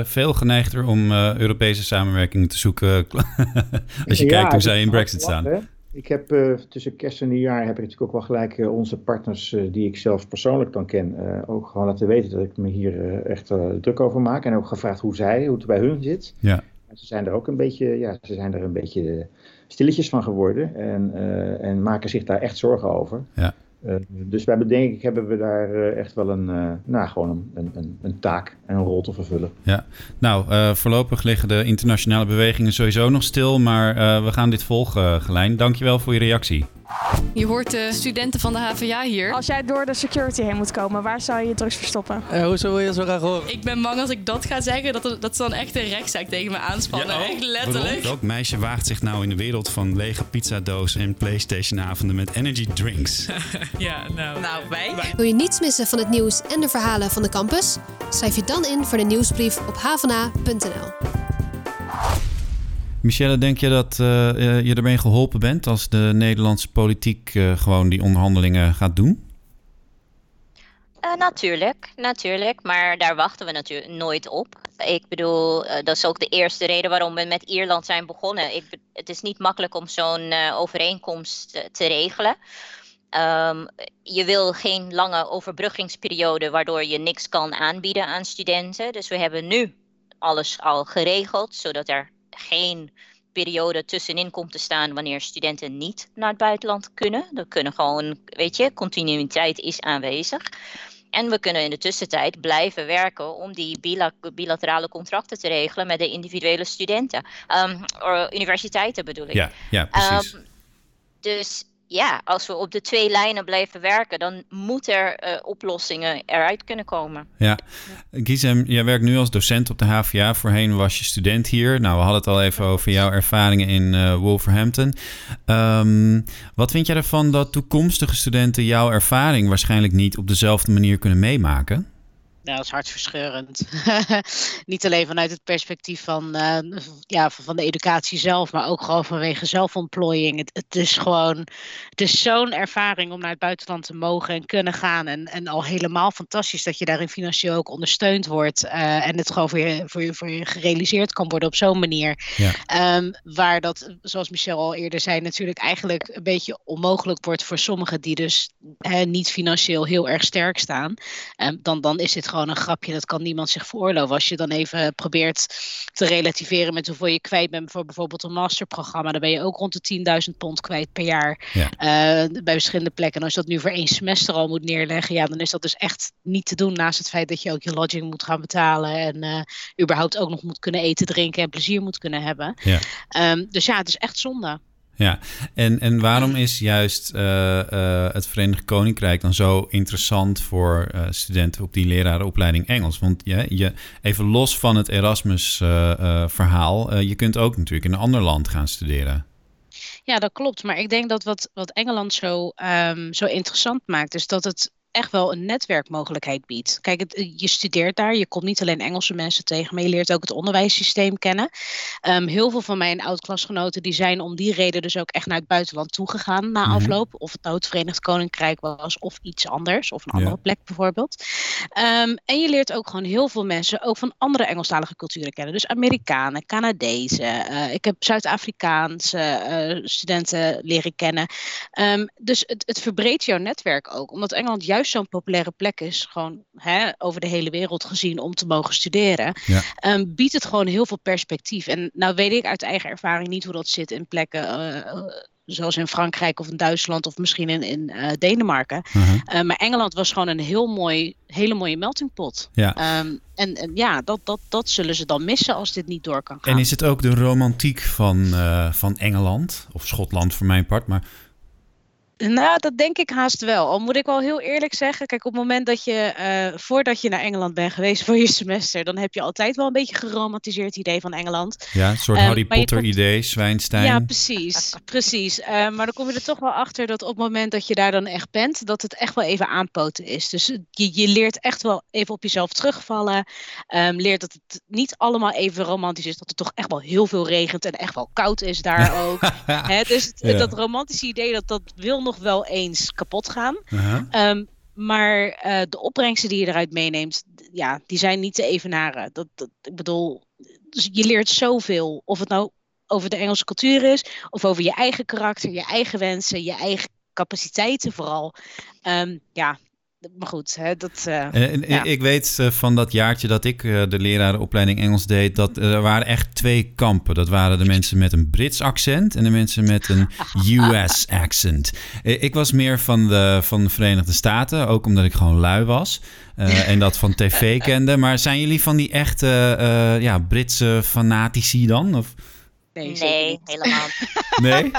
veel 0.03 0.33
geneigder 0.33 0.85
om 0.85 1.11
Europese 1.11 1.83
samenwerking 1.83 2.49
te 2.49 2.57
zoeken. 2.57 3.07
als 4.07 4.17
je 4.17 4.25
kijkt 4.25 4.51
hoe 4.51 4.61
zij 4.61 4.81
in 4.81 4.89
Brexit 4.89 5.21
staan. 5.21 5.67
Ik 5.97 6.07
heb 6.07 6.31
uh, 6.31 6.53
tussen 6.53 6.95
kerst 6.95 7.21
en 7.21 7.29
nieuwjaar 7.29 7.65
heb 7.65 7.77
ik 7.77 7.83
natuurlijk 7.83 8.01
ook 8.01 8.11
wel 8.11 8.21
gelijk 8.21 8.57
uh, 8.57 8.73
onze 8.75 8.99
partners 8.99 9.51
uh, 9.51 9.71
die 9.71 9.87
ik 9.87 9.97
zelf 9.97 10.27
persoonlijk 10.27 10.73
dan 10.73 10.85
ken, 10.85 11.15
ook 11.47 11.67
gewoon 11.67 11.87
laten 11.87 12.07
weten 12.07 12.31
dat 12.31 12.43
ik 12.43 12.57
me 12.57 12.69
hier 12.69 13.25
echt 13.25 13.47
druk 13.81 13.99
over 13.99 14.21
maak. 14.21 14.45
En 14.45 14.55
ook 14.55 14.65
gevraagd 14.67 14.99
hoe 14.99 15.15
zij, 15.15 15.45
hoe 15.45 15.57
het 15.57 15.65
bij 15.65 15.79
hun 15.79 16.03
zit. 16.03 16.33
Ja. 16.39 16.63
En 16.87 16.97
ze 16.97 17.05
zijn 17.05 17.25
er 17.25 17.31
ook 17.31 17.47
een 17.47 17.55
beetje, 17.55 17.97
ja, 17.97 18.17
ze 18.21 18.33
zijn 18.33 18.53
er 18.53 18.63
een 18.63 18.73
beetje 18.73 19.27
stilletjes 19.67 20.09
van 20.09 20.23
geworden 20.23 20.75
en, 20.75 21.11
en 21.61 21.83
maken 21.83 22.09
zich 22.09 22.23
daar 22.23 22.41
echt 22.41 22.57
zorgen 22.57 22.89
over. 22.89 23.23
Ja. 23.33 23.53
Uh, 23.87 23.95
dus 24.09 24.43
wij 24.43 24.57
denk 24.57 24.93
ik 24.93 25.01
hebben 25.01 25.27
we 25.27 25.37
daar 25.37 25.75
uh, 25.75 25.97
echt 25.97 26.13
wel 26.13 26.29
een, 26.29 26.49
uh, 26.49 26.71
nou, 26.85 27.07
gewoon 27.07 27.49
een, 27.53 27.71
een, 27.73 27.97
een, 28.01 28.19
taak 28.19 28.57
en 28.65 28.75
een 28.75 28.83
rol 28.83 29.01
te 29.01 29.13
vervullen. 29.13 29.49
Ja, 29.61 29.85
nou, 30.17 30.45
voorlopig 30.75 31.23
liggen 31.23 31.47
de 31.47 31.63
internationale 31.63 32.25
bewegingen 32.25 32.73
sowieso 32.73 33.09
nog 33.09 33.23
stil, 33.23 33.59
maar 33.59 34.23
we 34.23 34.31
gaan 34.31 34.49
dit 34.49 34.63
volgen, 34.63 35.21
Gelijn. 35.21 35.57
Dankjewel 35.57 35.99
voor 35.99 36.13
je 36.13 36.19
reactie. 36.19 36.65
Je 37.33 37.45
hoort 37.45 37.71
de 37.71 37.89
studenten 37.91 38.39
van 38.39 38.53
de 38.53 38.59
HVA 38.59 39.03
hier. 39.03 39.33
Als 39.33 39.45
jij 39.45 39.63
door 39.63 39.85
de 39.85 39.93
security 39.93 40.41
heen 40.41 40.55
moet 40.55 40.71
komen, 40.71 41.03
waar 41.03 41.21
zou 41.21 41.41
je 41.41 41.47
je 41.47 41.53
drugs 41.53 41.75
verstoppen? 41.75 42.23
Uh, 42.33 42.45
hoezo 42.45 42.69
wil 42.69 42.79
je 42.79 42.93
zo 42.93 43.03
graag 43.03 43.21
horen? 43.21 43.51
Ik 43.51 43.61
ben 43.63 43.81
bang 43.81 43.99
als 43.99 44.09
ik 44.09 44.25
dat 44.25 44.45
ga 44.45 44.61
zeggen, 44.61 44.93
dat, 44.93 45.17
dat 45.19 45.35
ze 45.35 45.41
dan 45.41 45.53
echt 45.53 45.75
een 45.75 45.89
rechtszaak 45.89 46.27
tegen 46.27 46.51
me 46.51 46.57
aanspannen. 46.57 47.07
Ja, 47.07 47.21
oh, 47.21 47.29
echt 47.29 47.43
letterlijk. 47.43 48.03
Welk 48.03 48.21
meisje 48.21 48.57
waagt 48.57 48.87
zich 48.87 49.01
nou 49.01 49.23
in 49.23 49.29
de 49.29 49.35
wereld 49.35 49.69
van 49.69 49.95
lege 49.95 50.23
pizzadoos 50.23 50.95
en 50.95 51.13
Playstation-avonden 51.13 52.15
met 52.15 52.31
energy 52.33 52.67
drinks? 52.73 53.25
ja, 53.77 54.07
nou. 54.15 54.39
Nou, 54.39 54.63
wij. 54.69 54.93
Wil 55.15 55.25
je 55.25 55.33
niets 55.33 55.59
missen 55.59 55.87
van 55.87 55.99
het 55.99 56.09
nieuws 56.09 56.41
en 56.41 56.61
de 56.61 56.69
verhalen 56.69 57.09
van 57.09 57.21
de 57.21 57.29
campus? 57.29 57.77
Schrijf 58.09 58.35
je 58.35 58.43
dan 58.43 58.65
in 58.65 58.85
voor 58.85 58.97
de 58.97 59.03
nieuwsbrief 59.03 59.67
op 59.67 59.77
havana.nl. 59.77 61.16
Michelle, 63.07 63.37
denk 63.37 63.57
je 63.57 63.69
dat 63.69 63.97
uh, 64.01 64.07
je 64.65 64.73
ermee 64.75 64.97
geholpen 64.97 65.39
bent 65.39 65.67
als 65.67 65.89
de 65.89 66.11
Nederlandse 66.13 66.71
politiek 66.71 67.33
uh, 67.33 67.57
gewoon 67.57 67.89
die 67.89 68.01
onderhandelingen 68.01 68.73
gaat 68.73 68.95
doen? 68.95 69.25
Natuurlijk, 71.17 71.91
natuurlijk. 71.95 72.63
Maar 72.63 72.97
daar 72.97 73.15
wachten 73.15 73.45
we 73.45 73.51
natuurlijk 73.51 73.91
nooit 73.91 74.27
op. 74.29 74.47
Ik 74.85 75.07
bedoel, 75.07 75.63
dat 75.83 75.95
is 75.95 76.05
ook 76.05 76.19
de 76.19 76.25
eerste 76.25 76.65
reden 76.65 76.89
waarom 76.89 77.15
we 77.15 77.25
met 77.25 77.43
Ierland 77.43 77.85
zijn 77.85 78.05
begonnen. 78.05 78.55
Ik, 78.55 78.63
het 78.93 79.09
is 79.09 79.21
niet 79.21 79.39
makkelijk 79.39 79.75
om 79.75 79.87
zo'n 79.87 80.33
overeenkomst 80.53 81.69
te 81.71 81.87
regelen. 81.87 82.35
Um, 83.09 83.67
je 84.03 84.25
wil 84.25 84.53
geen 84.53 84.93
lange 84.93 85.29
overbruggingsperiode 85.29 86.49
waardoor 86.49 86.83
je 86.83 86.97
niks 86.97 87.29
kan 87.29 87.53
aanbieden 87.53 88.05
aan 88.05 88.25
studenten. 88.25 88.91
Dus 88.91 89.07
we 89.07 89.17
hebben 89.17 89.47
nu 89.47 89.75
alles 90.19 90.59
al 90.59 90.83
geregeld, 90.83 91.55
zodat 91.55 91.89
er 91.89 92.15
geen 92.39 92.91
periode 93.31 93.85
tussenin 93.85 94.31
komt 94.31 94.51
te 94.51 94.59
staan 94.59 94.93
wanneer 94.93 95.21
studenten 95.21 95.77
niet 95.77 96.09
naar 96.15 96.29
het 96.29 96.37
buitenland 96.37 96.93
kunnen. 96.93 97.25
Er 97.33 97.47
kunnen 97.47 97.73
gewoon, 97.73 98.19
weet 98.25 98.57
je, 98.57 98.73
continuïteit 98.73 99.59
is 99.59 99.81
aanwezig. 99.81 100.41
En 101.09 101.29
we 101.29 101.39
kunnen 101.39 101.63
in 101.63 101.69
de 101.69 101.77
tussentijd 101.77 102.41
blijven 102.41 102.85
werken 102.85 103.35
om 103.35 103.53
die 103.53 103.79
bilaterale 104.33 104.89
contracten 104.89 105.39
te 105.39 105.47
regelen 105.47 105.87
met 105.87 105.99
de 105.99 106.09
individuele 106.09 106.65
studenten. 106.65 107.25
Um, 107.63 107.83
universiteiten 108.33 109.05
bedoel 109.05 109.27
ik. 109.27 109.33
Ja, 109.33 109.51
ja 109.71 109.85
precies. 109.85 110.33
Um, 110.33 110.45
dus 111.19 111.63
ja, 111.87 112.21
als 112.23 112.47
we 112.47 112.55
op 112.55 112.71
de 112.71 112.81
twee 112.81 113.09
lijnen 113.09 113.45
blijven 113.45 113.81
werken, 113.81 114.19
dan 114.19 114.43
moeten 114.49 114.93
er 114.93 115.23
uh, 115.23 115.39
oplossingen 115.41 116.23
eruit 116.25 116.63
kunnen 116.63 116.85
komen. 116.85 117.27
Ja, 117.37 117.57
Gizem, 118.11 118.63
jij 118.65 118.83
werkt 118.83 119.03
nu 119.03 119.17
als 119.17 119.29
docent 119.29 119.69
op 119.69 119.77
de 119.77 119.85
HVA. 119.85 120.33
Voorheen 120.33 120.75
was 120.75 120.97
je 120.97 121.03
student 121.03 121.47
hier. 121.47 121.79
Nou, 121.81 121.95
we 121.95 122.01
hadden 122.01 122.19
het 122.19 122.27
al 122.27 122.41
even 122.41 122.65
over 122.65 122.91
jouw 122.91 123.11
ervaringen 123.11 123.67
in 123.67 123.93
uh, 123.93 124.15
Wolverhampton. 124.15 124.93
Um, 125.45 126.25
wat 126.55 126.71
vind 126.71 126.87
jij 126.87 126.95
ervan 126.95 127.31
dat 127.31 127.51
toekomstige 127.51 128.15
studenten 128.15 128.63
jouw 128.63 128.91
ervaring 128.91 129.47
waarschijnlijk 129.47 129.93
niet 129.93 130.17
op 130.17 130.27
dezelfde 130.27 130.71
manier 130.71 130.97
kunnen 130.97 131.19
meemaken? 131.19 131.87
Ja, 132.47 132.55
dat 132.55 132.65
is 132.65 132.71
hartverscheurend. 132.71 133.61
Niet 134.65 134.85
alleen 134.85 135.07
vanuit 135.07 135.31
het 135.31 135.43
perspectief 135.43 136.03
van, 136.03 136.35
uh, 136.35 136.57
ja, 136.99 137.29
van 137.29 137.55
de 137.55 137.63
educatie 137.63 138.19
zelf, 138.19 138.51
maar 138.51 138.67
ook 138.67 138.81
gewoon 138.81 139.05
vanwege 139.05 139.45
zelfontplooiing. 139.45 140.37
Het, 140.37 140.49
het 140.53 140.75
is 140.75 140.97
gewoon, 140.97 141.37
het 141.89 142.01
is 142.01 142.21
zo'n 142.21 142.51
ervaring 142.51 143.11
om 143.11 143.19
naar 143.19 143.29
het 143.29 143.39
buitenland 143.39 143.83
te 143.83 143.93
mogen 143.93 144.33
en 144.33 144.45
kunnen 144.45 144.73
gaan. 144.73 145.07
En, 145.07 145.25
en 145.25 145.47
al 145.47 145.63
helemaal 145.63 146.11
fantastisch 146.11 146.63
dat 146.63 146.77
je 146.77 146.85
daarin 146.85 147.09
financieel 147.09 147.55
ook 147.55 147.69
ondersteund 147.69 148.25
wordt. 148.25 148.63
Uh, 148.65 149.07
en 149.07 149.17
het 149.17 149.31
gewoon 149.31 149.49
voor 149.49 149.59
je, 149.59 149.83
voor, 149.85 150.03
je, 150.03 150.13
voor 150.13 150.29
je 150.29 150.45
gerealiseerd 150.45 151.13
kan 151.13 151.29
worden 151.29 151.47
op 151.47 151.55
zo'n 151.55 151.79
manier. 151.79 152.19
Ja. 152.35 152.95
Um, 152.97 153.11
waar 153.23 153.61
dat, 153.61 153.95
zoals 154.01 154.29
Michel 154.29 154.59
al 154.59 154.75
eerder 154.75 154.99
zei, 154.99 155.21
natuurlijk 155.21 155.57
eigenlijk 155.57 156.09
een 156.11 156.23
beetje 156.23 156.59
onmogelijk 156.63 157.25
wordt 157.25 157.43
voor 157.43 157.57
sommigen 157.57 158.01
die 158.01 158.15
dus 158.15 158.49
uh, 158.79 159.03
niet 159.03 159.31
financieel 159.31 159.85
heel 159.85 160.09
erg 160.09 160.23
sterk 160.23 160.57
staan. 160.57 160.93
Um, 161.37 161.59
dan, 161.61 161.81
dan 161.81 161.99
is 161.99 162.11
dit 162.11 162.27
gewoon 162.27 162.36
gewoon 162.37 162.55
een 162.55 162.61
grapje. 162.61 162.93
Dat 162.93 163.05
kan 163.05 163.21
niemand 163.21 163.49
zich 163.49 163.67
veroorloven. 163.67 164.15
Als 164.15 164.27
je 164.27 164.35
dan 164.35 164.49
even 164.49 164.95
probeert 164.95 165.45
te 165.93 166.05
relativeren 166.05 166.73
met 166.73 166.87
hoeveel 166.87 167.07
je 167.07 167.19
kwijt 167.19 167.49
bent 167.49 167.71
voor 167.71 167.85
bijvoorbeeld 167.85 168.23
een 168.23 168.33
masterprogramma, 168.33 169.11
dan 169.11 169.21
ben 169.21 169.29
je 169.29 169.41
ook 169.41 169.57
rond 169.57 169.87
de 169.87 170.23
10.000 170.31 170.37
pond 170.37 170.61
kwijt 170.61 170.91
per 170.91 171.03
jaar 171.03 171.51
ja. 171.53 171.69
uh, 172.23 172.41
bij 172.43 172.53
verschillende 172.53 172.91
plekken. 172.91 173.19
En 173.19 173.25
als 173.25 173.35
je 173.35 173.41
dat 173.41 173.49
nu 173.49 173.59
voor 173.59 173.69
één 173.69 173.87
semester 173.87 174.33
al 174.33 174.47
moet 174.47 174.63
neerleggen, 174.63 175.15
ja, 175.15 175.25
dan 175.25 175.39
is 175.39 175.49
dat 175.49 175.61
dus 175.61 175.75
echt 175.75 176.11
niet 176.21 176.45
te 176.45 176.55
doen. 176.55 176.73
Naast 176.73 176.97
het 176.97 177.09
feit 177.09 177.27
dat 177.27 177.41
je 177.41 177.51
ook 177.51 177.63
je 177.63 177.73
lodging 177.73 178.09
moet 178.09 178.23
gaan 178.23 178.41
betalen 178.41 178.91
en 178.91 179.23
uh, 179.23 179.41
überhaupt 179.81 180.17
ook 180.17 180.29
nog 180.29 180.43
moet 180.43 180.59
kunnen 180.59 180.81
eten, 180.81 181.05
drinken 181.05 181.43
en 181.43 181.49
plezier 181.49 181.81
moet 181.81 181.97
kunnen 181.97 182.21
hebben. 182.21 182.53
Ja. 182.63 182.79
Um, 183.31 183.47
dus 183.49 183.65
ja, 183.65 183.77
het 183.77 183.87
is 183.87 183.95
echt 183.95 184.17
zonde. 184.17 184.59
Ja, 184.97 185.19
en, 185.53 185.79
en 185.79 185.99
waarom 185.99 186.35
is 186.35 186.59
juist 186.59 187.11
uh, 187.15 187.21
uh, 187.21 188.07
het 188.11 188.27
Verenigd 188.27 188.65
Koninkrijk 188.65 189.21
dan 189.21 189.33
zo 189.33 189.67
interessant 189.69 190.41
voor 190.41 190.91
uh, 190.95 191.07
studenten 191.09 191.63
op 191.63 191.73
die 191.73 191.85
lerarenopleiding 191.85 192.67
Engels? 192.67 192.99
Want 192.99 193.21
je, 193.25 193.45
je, 193.49 193.73
even 194.01 194.25
los 194.25 194.59
van 194.59 194.75
het 194.75 194.89
Erasmus-verhaal, 194.89 196.97
je 196.97 197.15
kunt 197.15 197.37
ook 197.37 197.57
natuurlijk 197.57 197.85
in 197.85 197.93
een 197.93 197.99
ander 197.99 198.21
land 198.21 198.47
gaan 198.47 198.67
studeren. 198.67 199.25
Ja, 200.03 200.19
dat 200.19 200.31
klopt. 200.33 200.63
Maar 200.63 200.77
ik 200.77 200.89
denk 200.89 201.09
dat 201.09 201.23
wat, 201.23 201.49
wat 201.53 201.71
Engeland 201.71 202.13
zo, 202.13 202.51
um, 202.63 203.13
zo 203.13 203.25
interessant 203.25 203.81
maakt, 203.85 204.15
is 204.15 204.27
dat 204.27 204.43
het 204.43 204.71
echt 204.97 205.11
wel 205.11 205.31
een 205.31 205.45
netwerkmogelijkheid 205.45 206.45
biedt. 206.45 206.77
Kijk, 206.81 206.99
het, 206.99 207.13
eh, 207.13 207.33
je 207.35 207.47
studeert 207.47 207.95
daar, 207.95 208.15
je 208.15 208.27
komt 208.27 208.43
niet 208.43 208.61
alleen 208.61 208.79
Engelse 208.79 209.13
mensen 209.13 209.45
tegen, 209.45 209.75
maar 209.75 209.83
je 209.83 209.89
leert 209.89 210.13
ook 210.13 210.21
het 210.21 210.31
onderwijssysteem 210.31 211.17
kennen. 211.17 211.49
Um, 212.07 212.27
heel 212.27 212.49
veel 212.49 212.61
van 212.61 212.77
mijn 212.77 213.01
oud-klasgenoten 213.01 213.81
die 213.83 213.93
zijn 213.93 214.19
om 214.19 214.35
die 214.35 214.53
reden 214.53 214.81
dus 214.81 214.97
ook 214.97 215.11
echt 215.11 215.25
naar 215.25 215.37
het 215.37 215.47
buitenland 215.47 215.91
toegegaan 215.91 216.51
na 216.51 216.65
mhm. 216.65 216.75
afloop. 216.75 217.13
Of 217.17 217.31
het 217.31 217.43
nou 217.43 217.55
het 217.55 217.67
Verenigd 217.67 217.99
Koninkrijk 217.99 218.59
was 218.59 218.99
of 218.99 219.19
iets 219.21 219.47
anders, 219.47 219.91
of 219.91 220.05
een 220.05 220.11
andere 220.13 220.37
plek 220.37 220.57
bijvoorbeeld. 220.63 221.23
Um, 221.77 222.17
en 222.25 222.39
je 222.39 222.49
leert 222.49 222.73
ook 222.73 222.89
gewoon 222.89 223.05
heel 223.05 223.27
veel 223.27 223.45
mensen 223.45 223.81
ook 223.81 223.97
van 223.97 224.13
andere 224.17 224.45
Engelstalige 224.45 224.95
culturen 224.95 225.31
kennen. 225.31 225.53
Dus 225.53 225.67
Amerikanen, 225.67 226.45
Canadezen. 226.45 227.51
Uh, 227.51 227.73
ik 227.73 227.85
heb 227.85 227.95
Zuid-Afrikaanse 227.99 229.41
uh, 229.77 229.85
studenten 229.85 230.59
leren 230.61 230.95
kennen. 230.95 231.27
Um, 231.79 232.09
dus 232.17 232.43
het, 232.45 232.63
het 232.65 232.81
verbreedt 232.81 233.23
jouw 233.23 233.37
netwerk 233.37 233.93
ook, 233.95 234.11
omdat 234.11 234.33
Engeland 234.33 234.65
juist 234.65 234.86
zo'n 234.89 235.07
populaire 235.07 235.51
plek 235.51 235.81
is, 235.81 236.07
gewoon 236.09 236.43
hè, 236.55 236.89
over 236.97 237.21
de 237.21 237.27
hele 237.27 237.49
wereld 237.49 237.83
gezien 237.83 238.19
om 238.19 238.33
te 238.33 238.45
mogen 238.45 238.73
studeren, 238.73 239.33
ja. 239.45 239.61
um, 239.85 240.15
biedt 240.15 240.33
het 240.33 240.45
gewoon 240.45 240.67
heel 240.67 240.85
veel 240.85 240.99
perspectief. 241.03 241.67
En 241.67 241.89
nou 241.93 242.15
weet 242.15 242.31
ik 242.31 242.45
uit 242.45 242.63
eigen 242.63 242.89
ervaring 242.89 243.27
niet 243.27 243.43
hoe 243.43 243.53
dat 243.53 243.67
zit 243.67 243.91
in 243.91 244.07
plekken. 244.07 244.43
Uh, 244.43 245.03
zoals 245.45 245.77
in 245.77 245.87
Frankrijk 245.87 246.39
of 246.39 246.47
in 246.47 246.57
Duitsland 246.57 247.05
of 247.05 247.17
misschien 247.17 247.49
in, 247.49 247.63
in 247.63 247.91
uh, 247.95 248.09
Denemarken. 248.17 248.81
Uh 248.93 249.07
-huh. 249.07 249.35
uh, 249.35 249.41
maar 249.41 249.55
Engeland 249.55 249.93
was 249.93 250.11
gewoon 250.11 250.27
een 250.27 250.39
heel 250.39 250.67
mooi, 250.67 251.13
hele 251.27 251.53
mooie 251.53 251.77
meltingpot. 251.77 252.49
Ja. 252.53 252.99
Um, 252.99 253.19
en, 253.35 253.53
en, 253.55 253.71
ja, 253.73 254.01
dat, 254.01 254.19
dat, 254.23 254.39
dat 254.49 254.69
zullen 254.69 254.95
ze 254.95 255.05
dan 255.05 255.25
missen 255.25 255.55
als 255.55 255.73
dit 255.73 255.87
niet 255.87 256.03
door 256.03 256.23
kan 256.23 256.37
gaan. 256.41 256.53
En 256.53 256.59
is 256.59 256.71
het 256.71 256.83
ook 256.83 257.01
de 257.01 257.15
romantiek 257.15 257.81
van, 257.81 258.25
van 258.73 258.97
Engeland, 258.97 259.67
of 259.71 259.87
Schotland 259.87 260.33
voor 260.33 260.45
mijn 260.45 260.65
part, 260.65 260.87
maar 260.87 261.03
nou, 262.17 262.57
dat 262.59 262.77
denk 262.77 262.97
ik 262.97 263.09
haast 263.09 263.41
wel. 263.41 263.67
Al 263.67 263.79
moet 263.79 263.95
ik 263.95 264.05
wel 264.05 264.19
heel 264.19 264.41
eerlijk 264.41 264.73
zeggen. 264.73 265.05
Kijk, 265.05 265.25
op 265.25 265.31
het 265.31 265.41
moment 265.41 265.65
dat 265.65 265.83
je, 265.83 266.13
uh, 266.19 266.59
voordat 266.59 267.01
je 267.01 267.09
naar 267.09 267.19
Engeland 267.19 267.53
bent 267.53 267.73
geweest 267.73 268.03
voor 268.05 268.17
je 268.17 268.27
semester, 268.27 268.83
dan 268.83 268.97
heb 268.97 269.13
je 269.13 269.21
altijd 269.21 269.55
wel 269.55 269.65
een 269.65 269.73
beetje 269.73 269.95
geromantiseerd 269.95 270.75
idee 270.75 270.99
van 270.99 271.13
Engeland. 271.13 271.67
Ja, 271.73 271.89
een 271.89 271.97
soort 271.97 272.17
uh, 272.17 272.25
Harry 272.25 272.45
Potter 272.45 272.77
komt... 272.77 272.89
idee, 272.89 273.21
Zwijnstein. 273.21 273.83
Ja, 273.83 273.99
precies. 273.99 274.73
precies. 274.85 275.39
Uh, 275.39 275.47
maar 275.47 275.85
dan 275.85 275.93
kom 275.93 276.07
je 276.07 276.13
er 276.13 276.23
toch 276.23 276.39
wel 276.39 276.51
achter 276.51 276.87
dat 276.87 277.01
op 277.01 277.07
het 277.07 277.17
moment 277.17 277.51
dat 277.51 277.67
je 277.67 277.75
daar 277.75 277.91
dan 277.91 278.05
echt 278.05 278.31
bent, 278.31 278.65
dat 278.65 278.81
het 278.81 278.95
echt 278.95 279.15
wel 279.15 279.25
even 279.25 279.47
aanpoten 279.47 280.05
is. 280.05 280.29
Dus 280.29 280.45
je, 280.71 280.89
je 280.93 281.07
leert 281.07 281.39
echt 281.39 281.61
wel 281.61 281.81
even 281.91 282.13
op 282.13 282.23
jezelf 282.23 282.51
terugvallen. 282.51 283.25
Um, 283.75 283.95
leert 283.95 284.21
dat 284.21 284.33
het 284.33 284.61
niet 284.67 284.95
allemaal 284.97 285.31
even 285.31 285.63
romantisch 285.63 286.05
is. 286.05 286.17
Dat 286.17 286.27
het 286.27 286.37
toch 286.37 286.51
echt 286.55 286.69
wel 286.69 286.81
heel 286.81 287.07
veel 287.07 287.27
regent 287.27 287.65
en 287.65 287.71
echt 287.71 287.95
wel 287.95 288.09
koud 288.13 288.41
is 288.41 288.61
daar 288.61 288.95
ook. 289.05 289.19
Hè, 289.45 289.83
dus 289.83 290.05
het, 290.05 290.19
ja. 290.21 290.37
dat 290.37 290.53
romantische 290.53 291.05
idee, 291.05 291.33
dat, 291.33 291.47
dat 291.47 291.61
wil 291.75 292.01
nog 292.07 292.17
wel 292.17 292.45
eens 292.45 292.91
kapot 292.91 293.29
gaan. 293.29 293.57
Uh 293.69 293.93
-huh. 294.11 294.29
um, 294.29 294.47
maar 294.73 295.25
uh, 295.45 295.61
de 295.69 295.81
opbrengsten 295.81 296.29
die 296.29 296.39
je 296.39 296.47
eruit 296.47 296.71
meeneemt, 296.71 297.23
ja, 297.51 297.79
die 297.85 297.97
zijn 297.97 298.19
niet 298.19 298.33
te 298.33 298.43
evenaren. 298.43 299.09
Dat, 299.13 299.27
dat, 299.35 299.49
ik 299.61 299.75
bedoel, 299.75 300.23
dus 300.69 300.89
je 300.91 301.05
leert 301.05 301.29
zoveel. 301.29 302.01
Of 302.05 302.19
het 302.19 302.29
nou 302.29 302.49
over 302.87 303.09
de 303.09 303.15
Engelse 303.15 303.43
cultuur 303.43 303.83
is, 303.83 304.05
of 304.29 304.45
over 304.45 304.63
je 304.63 304.73
eigen 304.73 305.05
karakter, 305.05 305.49
je 305.49 305.65
eigen 305.65 305.99
wensen, 305.99 306.43
je 306.43 306.55
eigen 306.55 306.89
capaciteiten 307.13 307.91
vooral. 307.91 308.33
Um, 308.87 309.19
ja, 309.33 309.57
maar 310.17 310.27
goed, 310.27 310.55
hè, 310.55 310.75
dat. 310.75 311.05
Uh, 311.07 311.35
en, 311.35 311.63
ja. 311.67 311.83
Ik 311.83 312.01
weet 312.01 312.37
uh, 312.39 312.49
van 312.51 312.75
dat 312.75 312.91
jaartje 312.91 313.27
dat 313.27 313.45
ik 313.45 313.61
de 313.61 313.99
lerarenopleiding 313.99 314.79
Engels 314.79 315.05
deed, 315.05 315.35
dat 315.35 315.57
er 315.57 315.81
waren 315.81 316.07
echt 316.07 316.35
twee 316.35 316.71
kampen. 316.75 317.15
Dat 317.15 317.29
waren 317.29 317.57
de 317.57 317.65
mensen 317.65 317.97
met 317.97 318.13
een 318.13 318.29
Brits 318.29 318.61
accent 318.61 319.15
en 319.15 319.23
de 319.23 319.29
mensen 319.29 319.63
met 319.63 319.89
een 319.89 320.07
US 320.73 321.07
accent. 321.07 321.71
ik 322.03 322.33
was 322.33 322.51
meer 322.51 322.79
van 322.79 323.07
de, 323.07 323.39
van 323.41 323.63
de 323.63 323.69
Verenigde 323.69 324.13
Staten, 324.13 324.67
ook 324.67 324.85
omdat 324.85 325.05
ik 325.05 325.13
gewoon 325.13 325.39
lui 325.39 325.63
was. 325.63 326.01
en 326.35 326.79
dat 326.79 326.97
van 326.97 327.15
tv 327.15 327.59
kende. 327.59 327.97
Maar 327.97 328.19
zijn 328.19 328.39
jullie 328.39 328.61
van 328.61 328.75
die 328.75 328.91
echte 328.91 329.57
ja, 330.01 330.19
Britse 330.19 330.81
fanatici 330.83 331.65
dan? 331.65 331.95
Of? 331.95 332.13
Nee, 332.77 332.91
nee 332.91 333.39
helemaal 333.45 333.87
nee? 334.41 334.61
nee? 334.61 334.71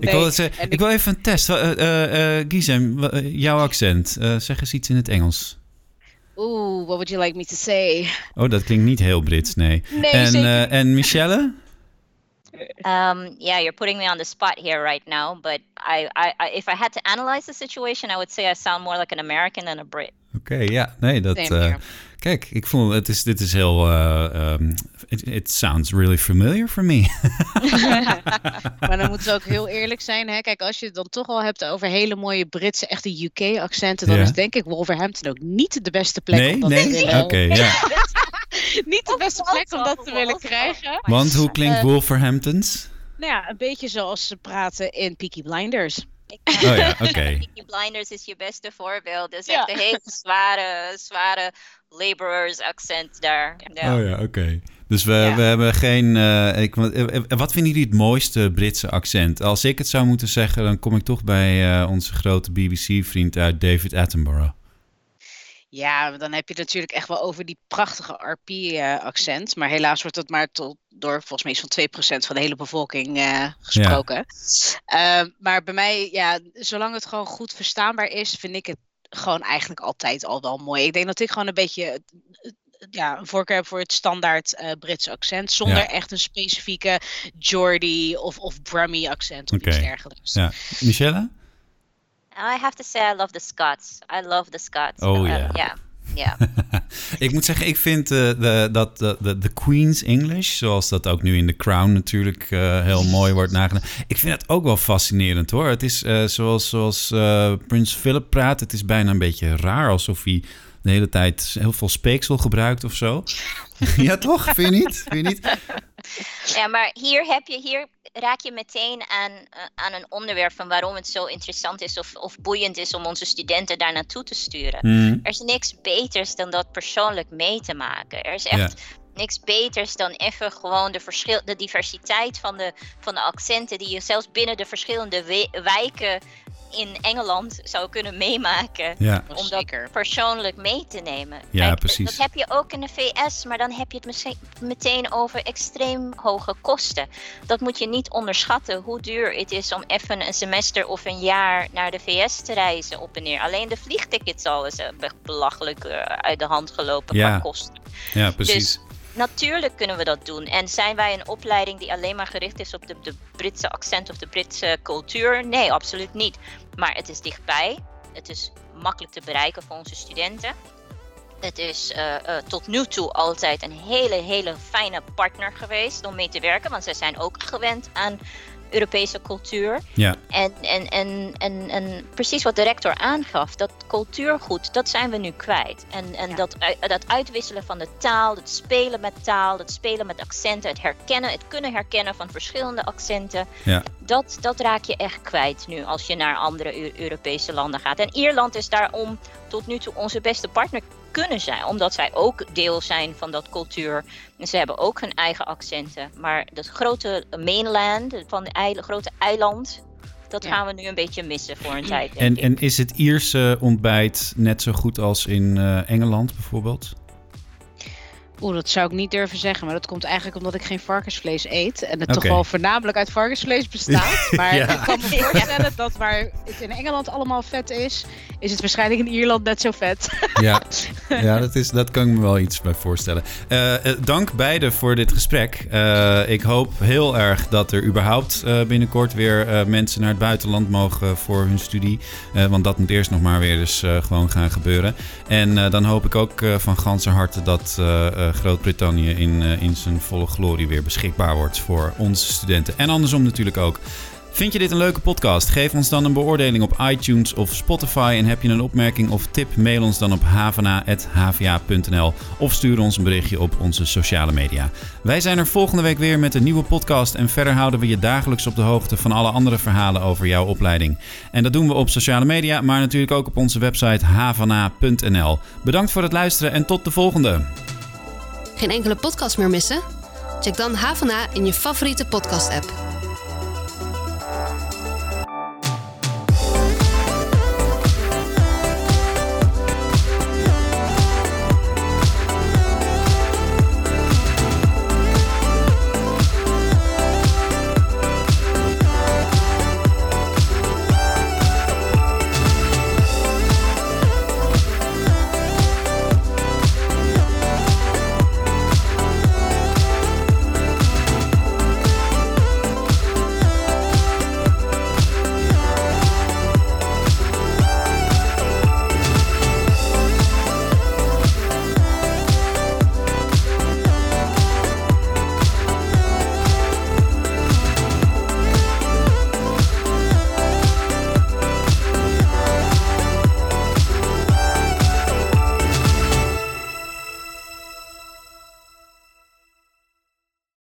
Ik, 0.00 0.10
wil 0.10 0.24
het, 0.24 0.38
ik, 0.38 0.54
ik, 0.68 0.78
wil 0.78 0.90
even 0.90 1.14
een 1.14 1.22
test. 1.22 1.48
Uh, 1.48 1.70
uh, 1.76 2.38
uh, 2.38 2.44
Gizem, 2.48 3.08
jouw 3.22 3.58
accent. 3.58 4.16
zeg 4.38 4.60
eens 4.60 4.72
iets 4.72 4.88
in 4.88 4.96
het 4.96 5.08
Engels. 5.08 5.58
Oeh, 6.36 6.86
what 6.86 6.96
would 6.96 7.08
you 7.08 7.22
like 7.22 7.36
me 7.36 7.44
to 7.44 7.56
say? 7.56 8.08
Oh, 8.34 8.48
dat 8.48 8.64
klinkt 8.64 8.84
niet 8.84 8.98
heel 8.98 9.20
Brits, 9.20 9.54
nee. 9.54 9.82
nee 9.90 10.10
en, 10.10 10.70
en 10.70 10.94
Michelle? 10.94 11.52
Um, 12.86 13.36
yeah, 13.38 13.58
you're 13.58 13.72
putting 13.72 13.98
me 13.98 14.10
on 14.10 14.18
the 14.18 14.24
spot 14.24 14.58
here 14.58 14.82
right 14.82 15.06
now, 15.06 15.34
but 15.34 15.60
I, 15.76 16.08
I, 16.16 16.32
I, 16.40 16.50
if 16.54 16.68
I 16.68 16.74
had 16.74 16.92
to 16.92 17.00
analyze 17.02 17.46
the 17.46 17.52
situation, 17.52 18.10
I 18.10 18.16
would 18.16 18.30
say 18.30 18.50
I 18.50 18.54
sound 18.54 18.84
more 18.84 18.96
like 18.96 19.12
an 19.12 19.18
American 19.18 19.64
than 19.64 19.78
a 19.78 19.84
Brit. 19.84 20.12
Oké, 20.36 20.54
okay, 20.54 20.66
ja, 20.66 20.94
nee, 21.00 21.20
dat. 21.20 21.36
Kijk, 22.18 22.48
ik 22.50 22.66
voel 22.66 22.90
het 22.90 23.08
is, 23.08 23.22
dit 23.22 23.40
is 23.40 23.52
heel. 23.52 23.90
Uh, 23.90 24.56
um, 24.60 24.74
it, 25.08 25.26
it, 25.26 25.50
sounds 25.50 25.92
really 25.92 26.18
familiar 26.18 26.68
for 26.68 26.84
me. 26.84 27.00
maar 28.80 28.96
dan 28.96 29.08
moeten 29.08 29.26
we 29.26 29.32
ook 29.32 29.44
heel 29.44 29.68
eerlijk 29.68 30.00
zijn. 30.00 30.28
Hè? 30.28 30.40
Kijk, 30.40 30.60
als 30.60 30.78
je 30.78 30.86
het 30.86 30.94
dan 30.94 31.08
toch 31.08 31.26
al 31.26 31.42
hebt 31.42 31.64
over 31.64 31.88
hele 31.88 32.16
mooie 32.16 32.46
Britse, 32.46 32.86
echte 32.86 33.24
UK-accenten, 33.24 34.06
dan 34.06 34.16
ja. 34.16 34.22
is 34.22 34.32
denk 34.32 34.54
ik 34.54 34.64
Wolverhampton 34.64 35.30
ook 35.30 35.40
niet 35.40 35.84
de 35.84 35.90
beste 35.90 36.20
plek 36.20 36.40
nee, 36.40 36.54
om 36.54 36.60
dat 36.60 36.70
nee? 36.70 36.84
te 36.84 36.90
willen. 36.90 37.14
Oké, 37.14 37.24
okay, 37.24 37.46
ja. 37.46 37.72
niet 38.94 39.06
de 39.06 39.14
beste 39.18 39.42
plek 39.42 39.72
om 39.72 39.84
dat 39.84 40.04
te 40.04 40.12
willen 40.12 40.38
krijgen. 40.38 40.98
Want 41.00 41.34
hoe 41.34 41.50
klinkt 41.50 41.76
uh, 41.76 41.82
Wolverhamptons? 41.82 42.88
Nou 43.16 43.32
ja, 43.32 43.50
een 43.50 43.56
beetje 43.56 43.88
zoals 43.88 44.26
ze 44.26 44.36
praten 44.36 44.90
in 44.90 45.16
Peaky 45.16 45.42
Blinders. 45.42 46.04
Oh 46.44 46.76
ja, 46.76 46.90
oké. 46.90 47.04
Okay. 47.04 47.36
Peaky 47.38 47.64
Blinders 47.66 48.10
is 48.10 48.24
je 48.24 48.36
beste 48.36 48.72
voorbeeld. 48.76 49.30
Dus 49.30 49.46
echt 49.46 49.68
een 49.68 49.78
hele 49.78 50.00
zware, 50.04 50.98
zware 50.98 51.52
laborers 51.88 52.60
accent 52.60 53.20
daar. 53.20 53.56
Ja. 53.74 53.96
Oh 53.96 54.02
ja, 54.02 54.12
oké. 54.12 54.22
Okay. 54.22 54.62
Dus 54.88 55.04
we, 55.04 55.32
we 55.36 55.42
hebben 55.42 55.74
geen. 55.74 56.14
Uh, 56.14 56.62
ik, 56.62 56.74
wat 57.28 57.52
vinden 57.52 57.72
jullie 57.72 57.86
het 57.86 57.94
mooiste 57.94 58.52
Britse 58.54 58.90
accent? 58.90 59.42
Als 59.42 59.64
ik 59.64 59.78
het 59.78 59.88
zou 59.88 60.06
moeten 60.06 60.28
zeggen, 60.28 60.64
dan 60.64 60.78
kom 60.78 60.96
ik 60.96 61.02
toch 61.02 61.24
bij 61.24 61.80
uh, 61.80 61.90
onze 61.90 62.14
grote 62.14 62.52
BBC-vriend 62.52 63.36
uit 63.36 63.60
David 63.60 63.94
Attenborough. 63.94 64.52
Ja, 65.70 66.10
dan 66.10 66.32
heb 66.32 66.48
je 66.48 66.54
het 66.54 66.62
natuurlijk 66.62 66.92
echt 66.92 67.08
wel 67.08 67.22
over 67.22 67.44
die 67.44 67.58
prachtige 67.66 68.12
RP-accent. 68.12 69.56
maar 69.56 69.68
helaas 69.68 70.02
wordt 70.02 70.16
dat 70.16 70.28
maar 70.28 70.50
tot, 70.52 70.76
door 70.88 71.22
volgens 71.22 71.42
mij 71.42 71.54
van 71.54 72.16
2% 72.16 72.26
van 72.26 72.36
de 72.36 72.42
hele 72.42 72.56
bevolking 72.56 73.16
uh, 73.16 73.52
gesproken. 73.60 74.26
Ja. 74.86 75.22
Uh, 75.22 75.30
maar 75.38 75.62
bij 75.62 75.74
mij, 75.74 76.08
ja, 76.12 76.38
zolang 76.52 76.94
het 76.94 77.06
gewoon 77.06 77.26
goed 77.26 77.52
verstaanbaar 77.52 78.06
is, 78.06 78.34
vind 78.34 78.54
ik 78.54 78.66
het 78.66 78.78
gewoon 79.10 79.42
eigenlijk 79.42 79.80
altijd 79.80 80.24
al 80.24 80.40
wel 80.40 80.56
mooi. 80.56 80.84
Ik 80.84 80.92
denk 80.92 81.06
dat 81.06 81.20
ik 81.20 81.30
gewoon 81.30 81.48
een 81.48 81.54
beetje 81.54 82.02
ja, 82.90 83.18
een 83.18 83.26
voorkeur 83.26 83.56
heb 83.56 83.66
voor 83.66 83.78
het 83.78 83.92
standaard 83.92 84.60
uh, 84.60 84.70
Britse 84.78 85.10
accent. 85.10 85.52
Zonder 85.52 85.76
ja. 85.76 85.88
echt 85.88 86.12
een 86.12 86.18
specifieke 86.18 87.00
Geordie 87.38 88.20
of, 88.20 88.38
of 88.38 88.62
Brummy 88.62 89.06
accent 89.06 89.52
of 89.52 89.58
okay. 89.58 89.72
iets 89.72 89.82
dergelijks. 89.82 90.32
Ja. 90.32 90.52
Michelle? 90.80 91.28
I 92.38 92.56
have 92.60 92.76
to 92.76 92.84
say 92.84 93.12
I 93.12 93.14
love 93.16 93.32
the 93.32 93.40
Scots. 93.40 93.98
I 94.10 94.26
love 94.26 94.50
the 94.50 94.58
Scots. 94.58 95.02
Oh 95.02 95.26
ja. 95.26 95.38
Uh, 95.38 95.50
yeah. 95.52 95.72
Ja. 96.14 96.36
ik 97.18 97.32
moet 97.32 97.44
zeggen, 97.44 97.66
ik 97.66 97.76
vind 97.76 98.10
uh, 98.10 98.18
de, 98.18 98.68
dat 98.72 98.98
de, 98.98 99.38
de, 99.38 99.48
Queen's 99.48 100.02
English, 100.02 100.56
zoals 100.56 100.88
dat 100.88 101.06
ook 101.06 101.22
nu 101.22 101.36
in 101.36 101.46
The 101.46 101.56
Crown 101.56 101.92
natuurlijk 101.92 102.50
uh, 102.50 102.82
heel 102.82 103.04
mooi 103.04 103.32
wordt 103.32 103.52
nagedaan. 103.52 103.82
Ik 104.06 104.18
vind 104.18 104.32
het 104.32 104.48
ook 104.48 104.64
wel 104.64 104.76
fascinerend 104.76 105.50
hoor. 105.50 105.68
Het 105.68 105.82
is 105.82 106.02
uh, 106.02 106.24
zoals, 106.24 106.68
zoals 106.68 107.08
Prins 107.66 107.94
Philip 107.94 108.30
praat, 108.30 108.60
het 108.60 108.72
is 108.72 108.84
bijna 108.84 109.10
een 109.10 109.18
beetje 109.18 109.56
raar, 109.56 109.90
alsof 109.90 110.24
hij 110.24 110.42
de 110.82 110.90
hele 110.90 111.08
tijd 111.08 111.56
heel 111.58 111.72
veel 111.72 111.88
speeksel 111.88 112.38
gebruikt 112.38 112.84
of 112.84 112.94
zo. 112.94 113.24
ja, 114.08 114.16
toch? 114.16 114.44
Vind 114.44 114.56
je 114.56 114.70
niet? 114.70 115.04
Vind 115.08 115.14
je 115.14 115.22
niet? 115.22 115.58
Ja, 116.54 116.66
maar 116.66 116.90
hier 116.92 117.24
heb 117.24 117.46
je, 117.46 117.60
hier 117.60 117.86
raak 118.12 118.40
je 118.40 118.52
meteen 118.52 119.02
aan, 119.08 119.30
uh, 119.30 119.38
aan 119.74 119.92
een 119.92 120.06
onderwerp 120.08 120.52
van 120.52 120.68
waarom 120.68 120.94
het 120.94 121.08
zo 121.08 121.24
interessant 121.24 121.80
is 121.80 121.98
of, 121.98 122.14
of 122.14 122.38
boeiend 122.38 122.76
is 122.76 122.94
om 122.94 123.06
onze 123.06 123.24
studenten 123.24 123.78
daar 123.78 123.92
naartoe 123.92 124.24
te 124.24 124.34
sturen. 124.34 124.78
Mm. 124.82 125.20
Er 125.22 125.30
is 125.30 125.40
niks 125.40 125.80
beters 125.80 126.34
dan 126.34 126.50
dat 126.50 126.72
persoonlijk 126.72 127.30
mee 127.30 127.60
te 127.60 127.74
maken. 127.74 128.22
Er 128.22 128.34
is 128.34 128.46
echt 128.46 128.78
ja. 128.78 128.96
niks 129.14 129.40
beters 129.40 129.96
dan 129.96 130.10
even 130.10 130.52
gewoon 130.52 130.92
de, 130.92 131.00
verschil, 131.00 131.40
de 131.44 131.56
diversiteit 131.56 132.38
van 132.38 132.56
de, 132.56 132.72
van 133.00 133.14
de 133.14 133.20
accenten 133.20 133.78
die 133.78 133.90
je 133.90 134.00
zelfs 134.00 134.30
binnen 134.30 134.56
de 134.56 134.66
verschillende 134.66 135.48
wijken 135.62 136.20
in 136.70 136.96
Engeland 137.00 137.60
zou 137.62 137.88
kunnen 137.88 138.16
meemaken. 138.18 138.94
Ja. 138.98 139.24
Om 139.34 139.48
dat 139.48 139.64
persoonlijk 139.92 140.56
mee 140.56 140.84
te 140.88 141.00
nemen. 141.00 141.40
Ja, 141.50 141.66
Kijk, 141.66 141.78
precies. 141.78 142.04
Dat 142.04 142.16
heb 142.18 142.34
je 142.34 142.46
ook 142.48 142.72
in 142.72 142.80
de 142.80 142.88
VS, 142.88 143.44
maar 143.44 143.58
dan 143.58 143.70
heb 143.70 143.92
je 143.92 144.00
het 144.00 144.36
meteen 144.60 145.12
over 145.12 145.42
extreem 145.42 146.12
hoge 146.16 146.54
kosten. 146.60 147.08
Dat 147.46 147.60
moet 147.60 147.78
je 147.78 147.88
niet 147.88 148.10
onderschatten 148.10 148.82
hoe 148.82 149.00
duur 149.00 149.34
het 149.34 149.50
is 149.50 149.72
om 149.72 149.84
even 149.86 150.26
een 150.26 150.34
semester 150.34 150.86
of 150.86 151.04
een 151.04 151.18
jaar 151.18 151.68
naar 151.72 151.90
de 151.90 151.98
VS 151.98 152.40
te 152.40 152.54
reizen 152.54 153.00
op 153.00 153.16
en 153.16 153.22
neer. 153.22 153.40
Alleen 153.40 153.68
de 153.68 153.76
vliegtickets 153.76 154.44
al 154.44 154.66
is 154.66 154.76
belachelijk 155.22 155.84
uh, 155.84 156.02
uit 156.02 156.38
de 156.38 156.44
hand 156.44 156.70
gelopen 156.70 157.16
ja. 157.16 157.28
qua 157.28 157.38
kosten. 157.38 157.74
Ja, 158.12 158.30
precies. 158.30 158.54
Dus, 158.54 158.87
Natuurlijk 159.18 159.76
kunnen 159.76 159.96
we 159.96 160.04
dat 160.04 160.26
doen. 160.26 160.44
En 160.44 160.68
zijn 160.68 160.96
wij 160.96 161.14
een 161.14 161.28
opleiding 161.28 161.78
die 161.78 161.92
alleen 161.92 162.16
maar 162.16 162.26
gericht 162.26 162.60
is 162.60 162.74
op 162.74 162.86
de, 162.86 163.14
Britse 163.36 163.70
accent 163.70 164.10
of 164.10 164.16
de 164.16 164.26
Britse 164.26 164.78
cultuur? 164.82 165.46
Nee, 165.46 165.72
absoluut 165.72 166.14
niet. 166.14 166.38
Maar 166.76 166.94
het 166.94 167.08
is 167.08 167.20
dichtbij. 167.20 167.78
Het 168.12 168.28
is 168.28 168.52
makkelijk 168.74 169.12
te 169.12 169.20
bereiken 169.24 169.62
voor 169.62 169.76
onze 169.76 169.94
studenten. 169.94 170.54
Het 171.40 171.58
is 171.58 171.92
uh, 171.96 172.14
uh, 172.14 172.36
tot 172.36 172.66
nu 172.66 172.84
toe 172.84 173.10
altijd 173.10 173.62
een 173.62 173.72
hele, 173.72 174.14
hele 174.14 174.56
fijne 174.56 175.02
partner 175.14 175.52
geweest 175.52 176.06
om 176.06 176.14
mee 176.14 176.28
te 176.28 176.40
werken. 176.40 176.70
Want 176.70 176.84
zij 176.84 176.94
zijn 176.94 177.18
ook 177.18 177.42
gewend 177.42 177.90
aan 177.92 178.18
Europese 178.70 179.20
cultuur. 179.22 179.80
Ja. 179.94 180.14
En, 180.28 180.52
en, 180.60 180.88
en, 180.88 181.32
en, 181.38 181.68
en 181.70 182.06
precies 182.14 182.42
wat 182.42 182.56
de 182.56 182.62
rector 182.62 182.94
aangaf, 182.94 183.54
dat 183.56 183.70
cultuurgoed, 183.86 184.74
dat 184.74 184.88
zijn 184.88 185.10
we 185.10 185.16
nu 185.16 185.30
kwijt. 185.30 185.86
En, 185.90 186.14
en 186.14 186.28
Ja. 186.28 186.34
dat, 186.36 186.56
dat 186.80 187.04
uitwisselen 187.08 187.64
van 187.64 187.78
de 187.78 187.88
taal, 187.98 188.34
het 188.36 188.48
spelen 188.50 189.00
met 189.00 189.24
taal, 189.24 189.58
het 189.58 189.70
spelen 189.72 190.06
met 190.06 190.20
accenten, 190.20 190.70
het 190.70 190.82
herkennen, 190.82 191.30
het 191.30 191.48
kunnen 191.48 191.72
herkennen 191.72 192.14
van 192.14 192.30
verschillende 192.30 192.84
accenten, 192.84 193.46
Ja. 193.64 193.82
dat, 193.98 194.38
dat 194.40 194.60
raak 194.60 194.84
je 194.84 194.96
echt 194.96 195.22
kwijt 195.22 195.66
nu 195.66 195.84
als 195.84 196.06
je 196.06 196.16
naar 196.16 196.36
andere 196.36 196.76
Eu- 196.76 196.92
Europese 196.96 197.52
landen 197.52 197.80
gaat. 197.80 197.98
En 197.98 198.14
Ierland 198.16 198.54
is 198.54 198.68
daarom 198.68 199.18
tot 199.48 199.66
nu 199.66 199.78
toe 199.78 199.92
onze 199.94 200.20
beste 200.20 200.48
partner 200.48 200.80
kunnen 201.10 201.40
zijn, 201.40 201.64
omdat 201.64 201.94
zij 201.94 202.10
ook 202.14 202.44
deel 202.54 202.80
zijn 202.80 203.14
van 203.16 203.30
dat 203.30 203.48
cultuur. 203.48 204.04
En 204.38 204.46
ze 204.46 204.56
hebben 204.56 204.78
ook 204.78 205.00
hun 205.00 205.14
eigen 205.14 205.46
accenten. 205.46 206.10
Maar 206.16 206.46
dat 206.52 206.66
grote 206.66 207.24
mainland, 207.38 208.14
van 208.26 208.44
de 208.44 208.82
grote 208.82 209.10
eiland, 209.18 209.82
dat 210.28 210.44
Ja. 210.44 210.50
gaan 210.50 210.66
we 210.66 210.72
nu 210.72 210.88
een 210.88 210.94
beetje 210.94 211.22
missen 211.22 211.56
voor 211.56 211.74
een 211.74 211.84
tijd. 211.84 212.14
En, 212.16 212.36
ik. 212.36 212.42
en 212.42 212.58
is 212.58 212.78
het 212.78 212.90
Ierse 212.90 213.56
ontbijt 213.60 214.32
net 214.36 214.62
zo 214.62 214.72
goed 214.72 214.98
als 214.98 215.26
in 215.26 215.58
eh, 215.58 215.90
Engeland 215.90 216.34
bijvoorbeeld? 216.34 216.92
Oeh, 218.40 218.54
dat 218.54 218.68
zou 218.68 218.86
ik 218.86 218.92
niet 218.92 219.10
durven 219.10 219.38
zeggen. 219.38 219.64
Maar 219.66 219.74
dat 219.74 219.86
komt 219.86 220.04
eigenlijk 220.04 220.36
omdat 220.36 220.54
ik 220.54 220.62
geen 220.62 220.80
varkensvlees 220.80 221.46
eet. 221.50 221.82
En 221.82 222.00
het 222.00 222.12
toch 222.12 222.22
wel 222.22 222.44
voornamelijk 222.44 222.96
uit 222.96 223.10
varkensvlees 223.10 223.68
bestaat. 223.68 224.28
Maar 224.36 224.54
Ja. 224.56 224.68
ik 224.68 224.80
kan 224.84 224.98
me 224.98 225.16
voorstellen 225.18 225.72
dat 225.76 225.92
waar 225.96 226.18
het 226.44 226.60
in 226.60 226.70
Engeland 226.70 227.08
allemaal 227.10 227.42
vet 227.42 227.70
is, 227.70 228.04
is 228.38 228.50
het 228.50 228.60
waarschijnlijk 228.60 229.00
in 229.00 229.06
Ierland 229.08 229.44
net 229.44 229.60
zo 229.60 229.70
vet. 229.70 230.08
Ja, 230.40 230.62
ja 231.08 231.38
dat, 231.38 231.54
is, 231.54 231.70
dat 231.70 231.90
kan 231.90 232.06
ik 232.08 232.14
me 232.14 232.20
wel 232.20 232.38
iets 232.38 232.60
bij 232.60 232.74
voorstellen. 232.74 233.22
Eh, 233.48 233.74
eh, 233.86 233.96
dank 234.04 234.32
beiden 234.32 234.72
voor 234.72 234.94
dit 234.94 235.12
gesprek. 235.12 235.66
Eh, 235.70 236.28
ik 236.28 236.42
hoop 236.42 236.72
heel 236.78 237.18
erg 237.18 237.48
dat 237.48 237.72
er 237.72 237.84
überhaupt 237.84 238.42
eh, 238.46 238.62
binnenkort 238.62 239.14
weer 239.14 239.48
eh, 239.48 239.64
mensen 239.64 240.00
naar 240.00 240.10
het 240.10 240.18
buitenland 240.18 240.70
mogen 240.70 241.16
voor 241.16 241.40
hun 241.40 241.58
studie. 241.58 241.98
Eh, 242.34 242.44
want 242.46 242.64
dat 242.64 242.78
moet 242.78 242.90
eerst 242.90 243.10
nog 243.10 243.20
maar 243.20 243.38
weer 243.38 243.58
eens 243.58 243.82
eh, 243.82 244.02
gewoon 244.02 244.30
gaan 244.30 244.50
gebeuren. 244.50 244.94
En 245.28 245.58
eh, 245.58 245.70
dan 245.70 245.84
hoop 245.84 246.04
ik 246.04 246.14
ook 246.14 246.40
eh, 246.42 246.54
van 246.58 246.78
ganse 246.78 247.10
harte 247.10 247.42
dat 247.42 247.76
Groot-Brittannië 248.32 249.10
in, 249.10 249.42
eh, 249.42 249.62
in 249.62 249.76
zijn 249.76 250.00
volle 250.00 250.26
glorie 250.26 250.68
weer 250.68 250.82
beschikbaar 250.82 251.36
wordt 251.36 251.58
voor 251.58 251.92
onze 251.96 252.32
studenten. 252.32 252.74
En 252.76 252.88
andersom 252.88 253.22
natuurlijk 253.22 253.56
ook. 253.56 253.80
Vind 254.38 254.52
je 254.52 254.58
dit 254.58 254.70
een 254.70 254.76
leuke 254.76 255.00
podcast? 255.00 255.48
Geef 255.48 255.74
ons 255.74 255.88
dan 255.88 256.04
een 256.04 256.12
beoordeling 256.12 256.62
op 256.62 256.76
iTunes 256.80 257.34
of 257.34 257.54
Spotify. 257.54 258.14
En 258.18 258.24
heb 258.24 258.42
je 258.42 258.48
een 258.48 258.60
opmerking 258.60 259.10
of 259.10 259.26
tip? 259.26 259.56
Mail 259.56 259.82
ons 259.82 259.98
dan 259.98 260.12
op 260.12 260.22
havana.hva.nl 260.22 262.14
of 262.38 262.52
stuur 262.52 262.78
ons 262.78 262.96
een 262.96 263.04
berichtje 263.04 263.40
op 263.40 263.56
onze 263.60 263.84
sociale 263.84 264.32
media. 264.32 264.70
Wij 265.02 265.20
zijn 265.20 265.38
er 265.38 265.46
volgende 265.46 265.82
week 265.82 265.98
weer 265.98 266.18
met 266.18 266.34
een 266.34 266.42
nieuwe 266.42 266.62
podcast. 266.62 267.14
En 267.14 267.28
verder 267.28 267.52
houden 267.52 267.80
we 267.80 267.88
je 267.88 267.98
dagelijks 267.98 268.46
op 268.46 268.56
de 268.56 268.62
hoogte 268.62 268.96
van 268.96 269.12
alle 269.12 269.30
andere 269.30 269.58
verhalen 269.58 270.02
over 270.02 270.26
jouw 270.26 270.44
opleiding. 270.44 270.98
En 271.32 271.42
dat 271.42 271.52
doen 271.52 271.66
we 271.66 271.74
op 271.74 271.88
sociale 271.88 272.24
media, 272.24 272.60
maar 272.60 272.80
natuurlijk 272.80 273.12
ook 273.12 273.26
op 273.26 273.36
onze 273.36 273.58
website 273.58 274.04
havana.nl. 274.04 275.38
Bedankt 275.64 275.90
voor 275.90 276.02
het 276.02 276.12
luisteren 276.12 276.52
en 276.52 276.64
tot 276.64 276.84
de 276.84 276.90
volgende. 276.90 277.40
Geen 278.58 278.70
enkele 278.70 278.94
podcast 278.94 279.38
meer 279.38 279.50
missen? 279.50 279.82
Check 280.40 280.56
dan 280.56 280.74
HvNA 280.74 281.26
in 281.32 281.46
je 281.46 281.52
favoriete 281.52 282.04
podcast-app. 282.04 282.72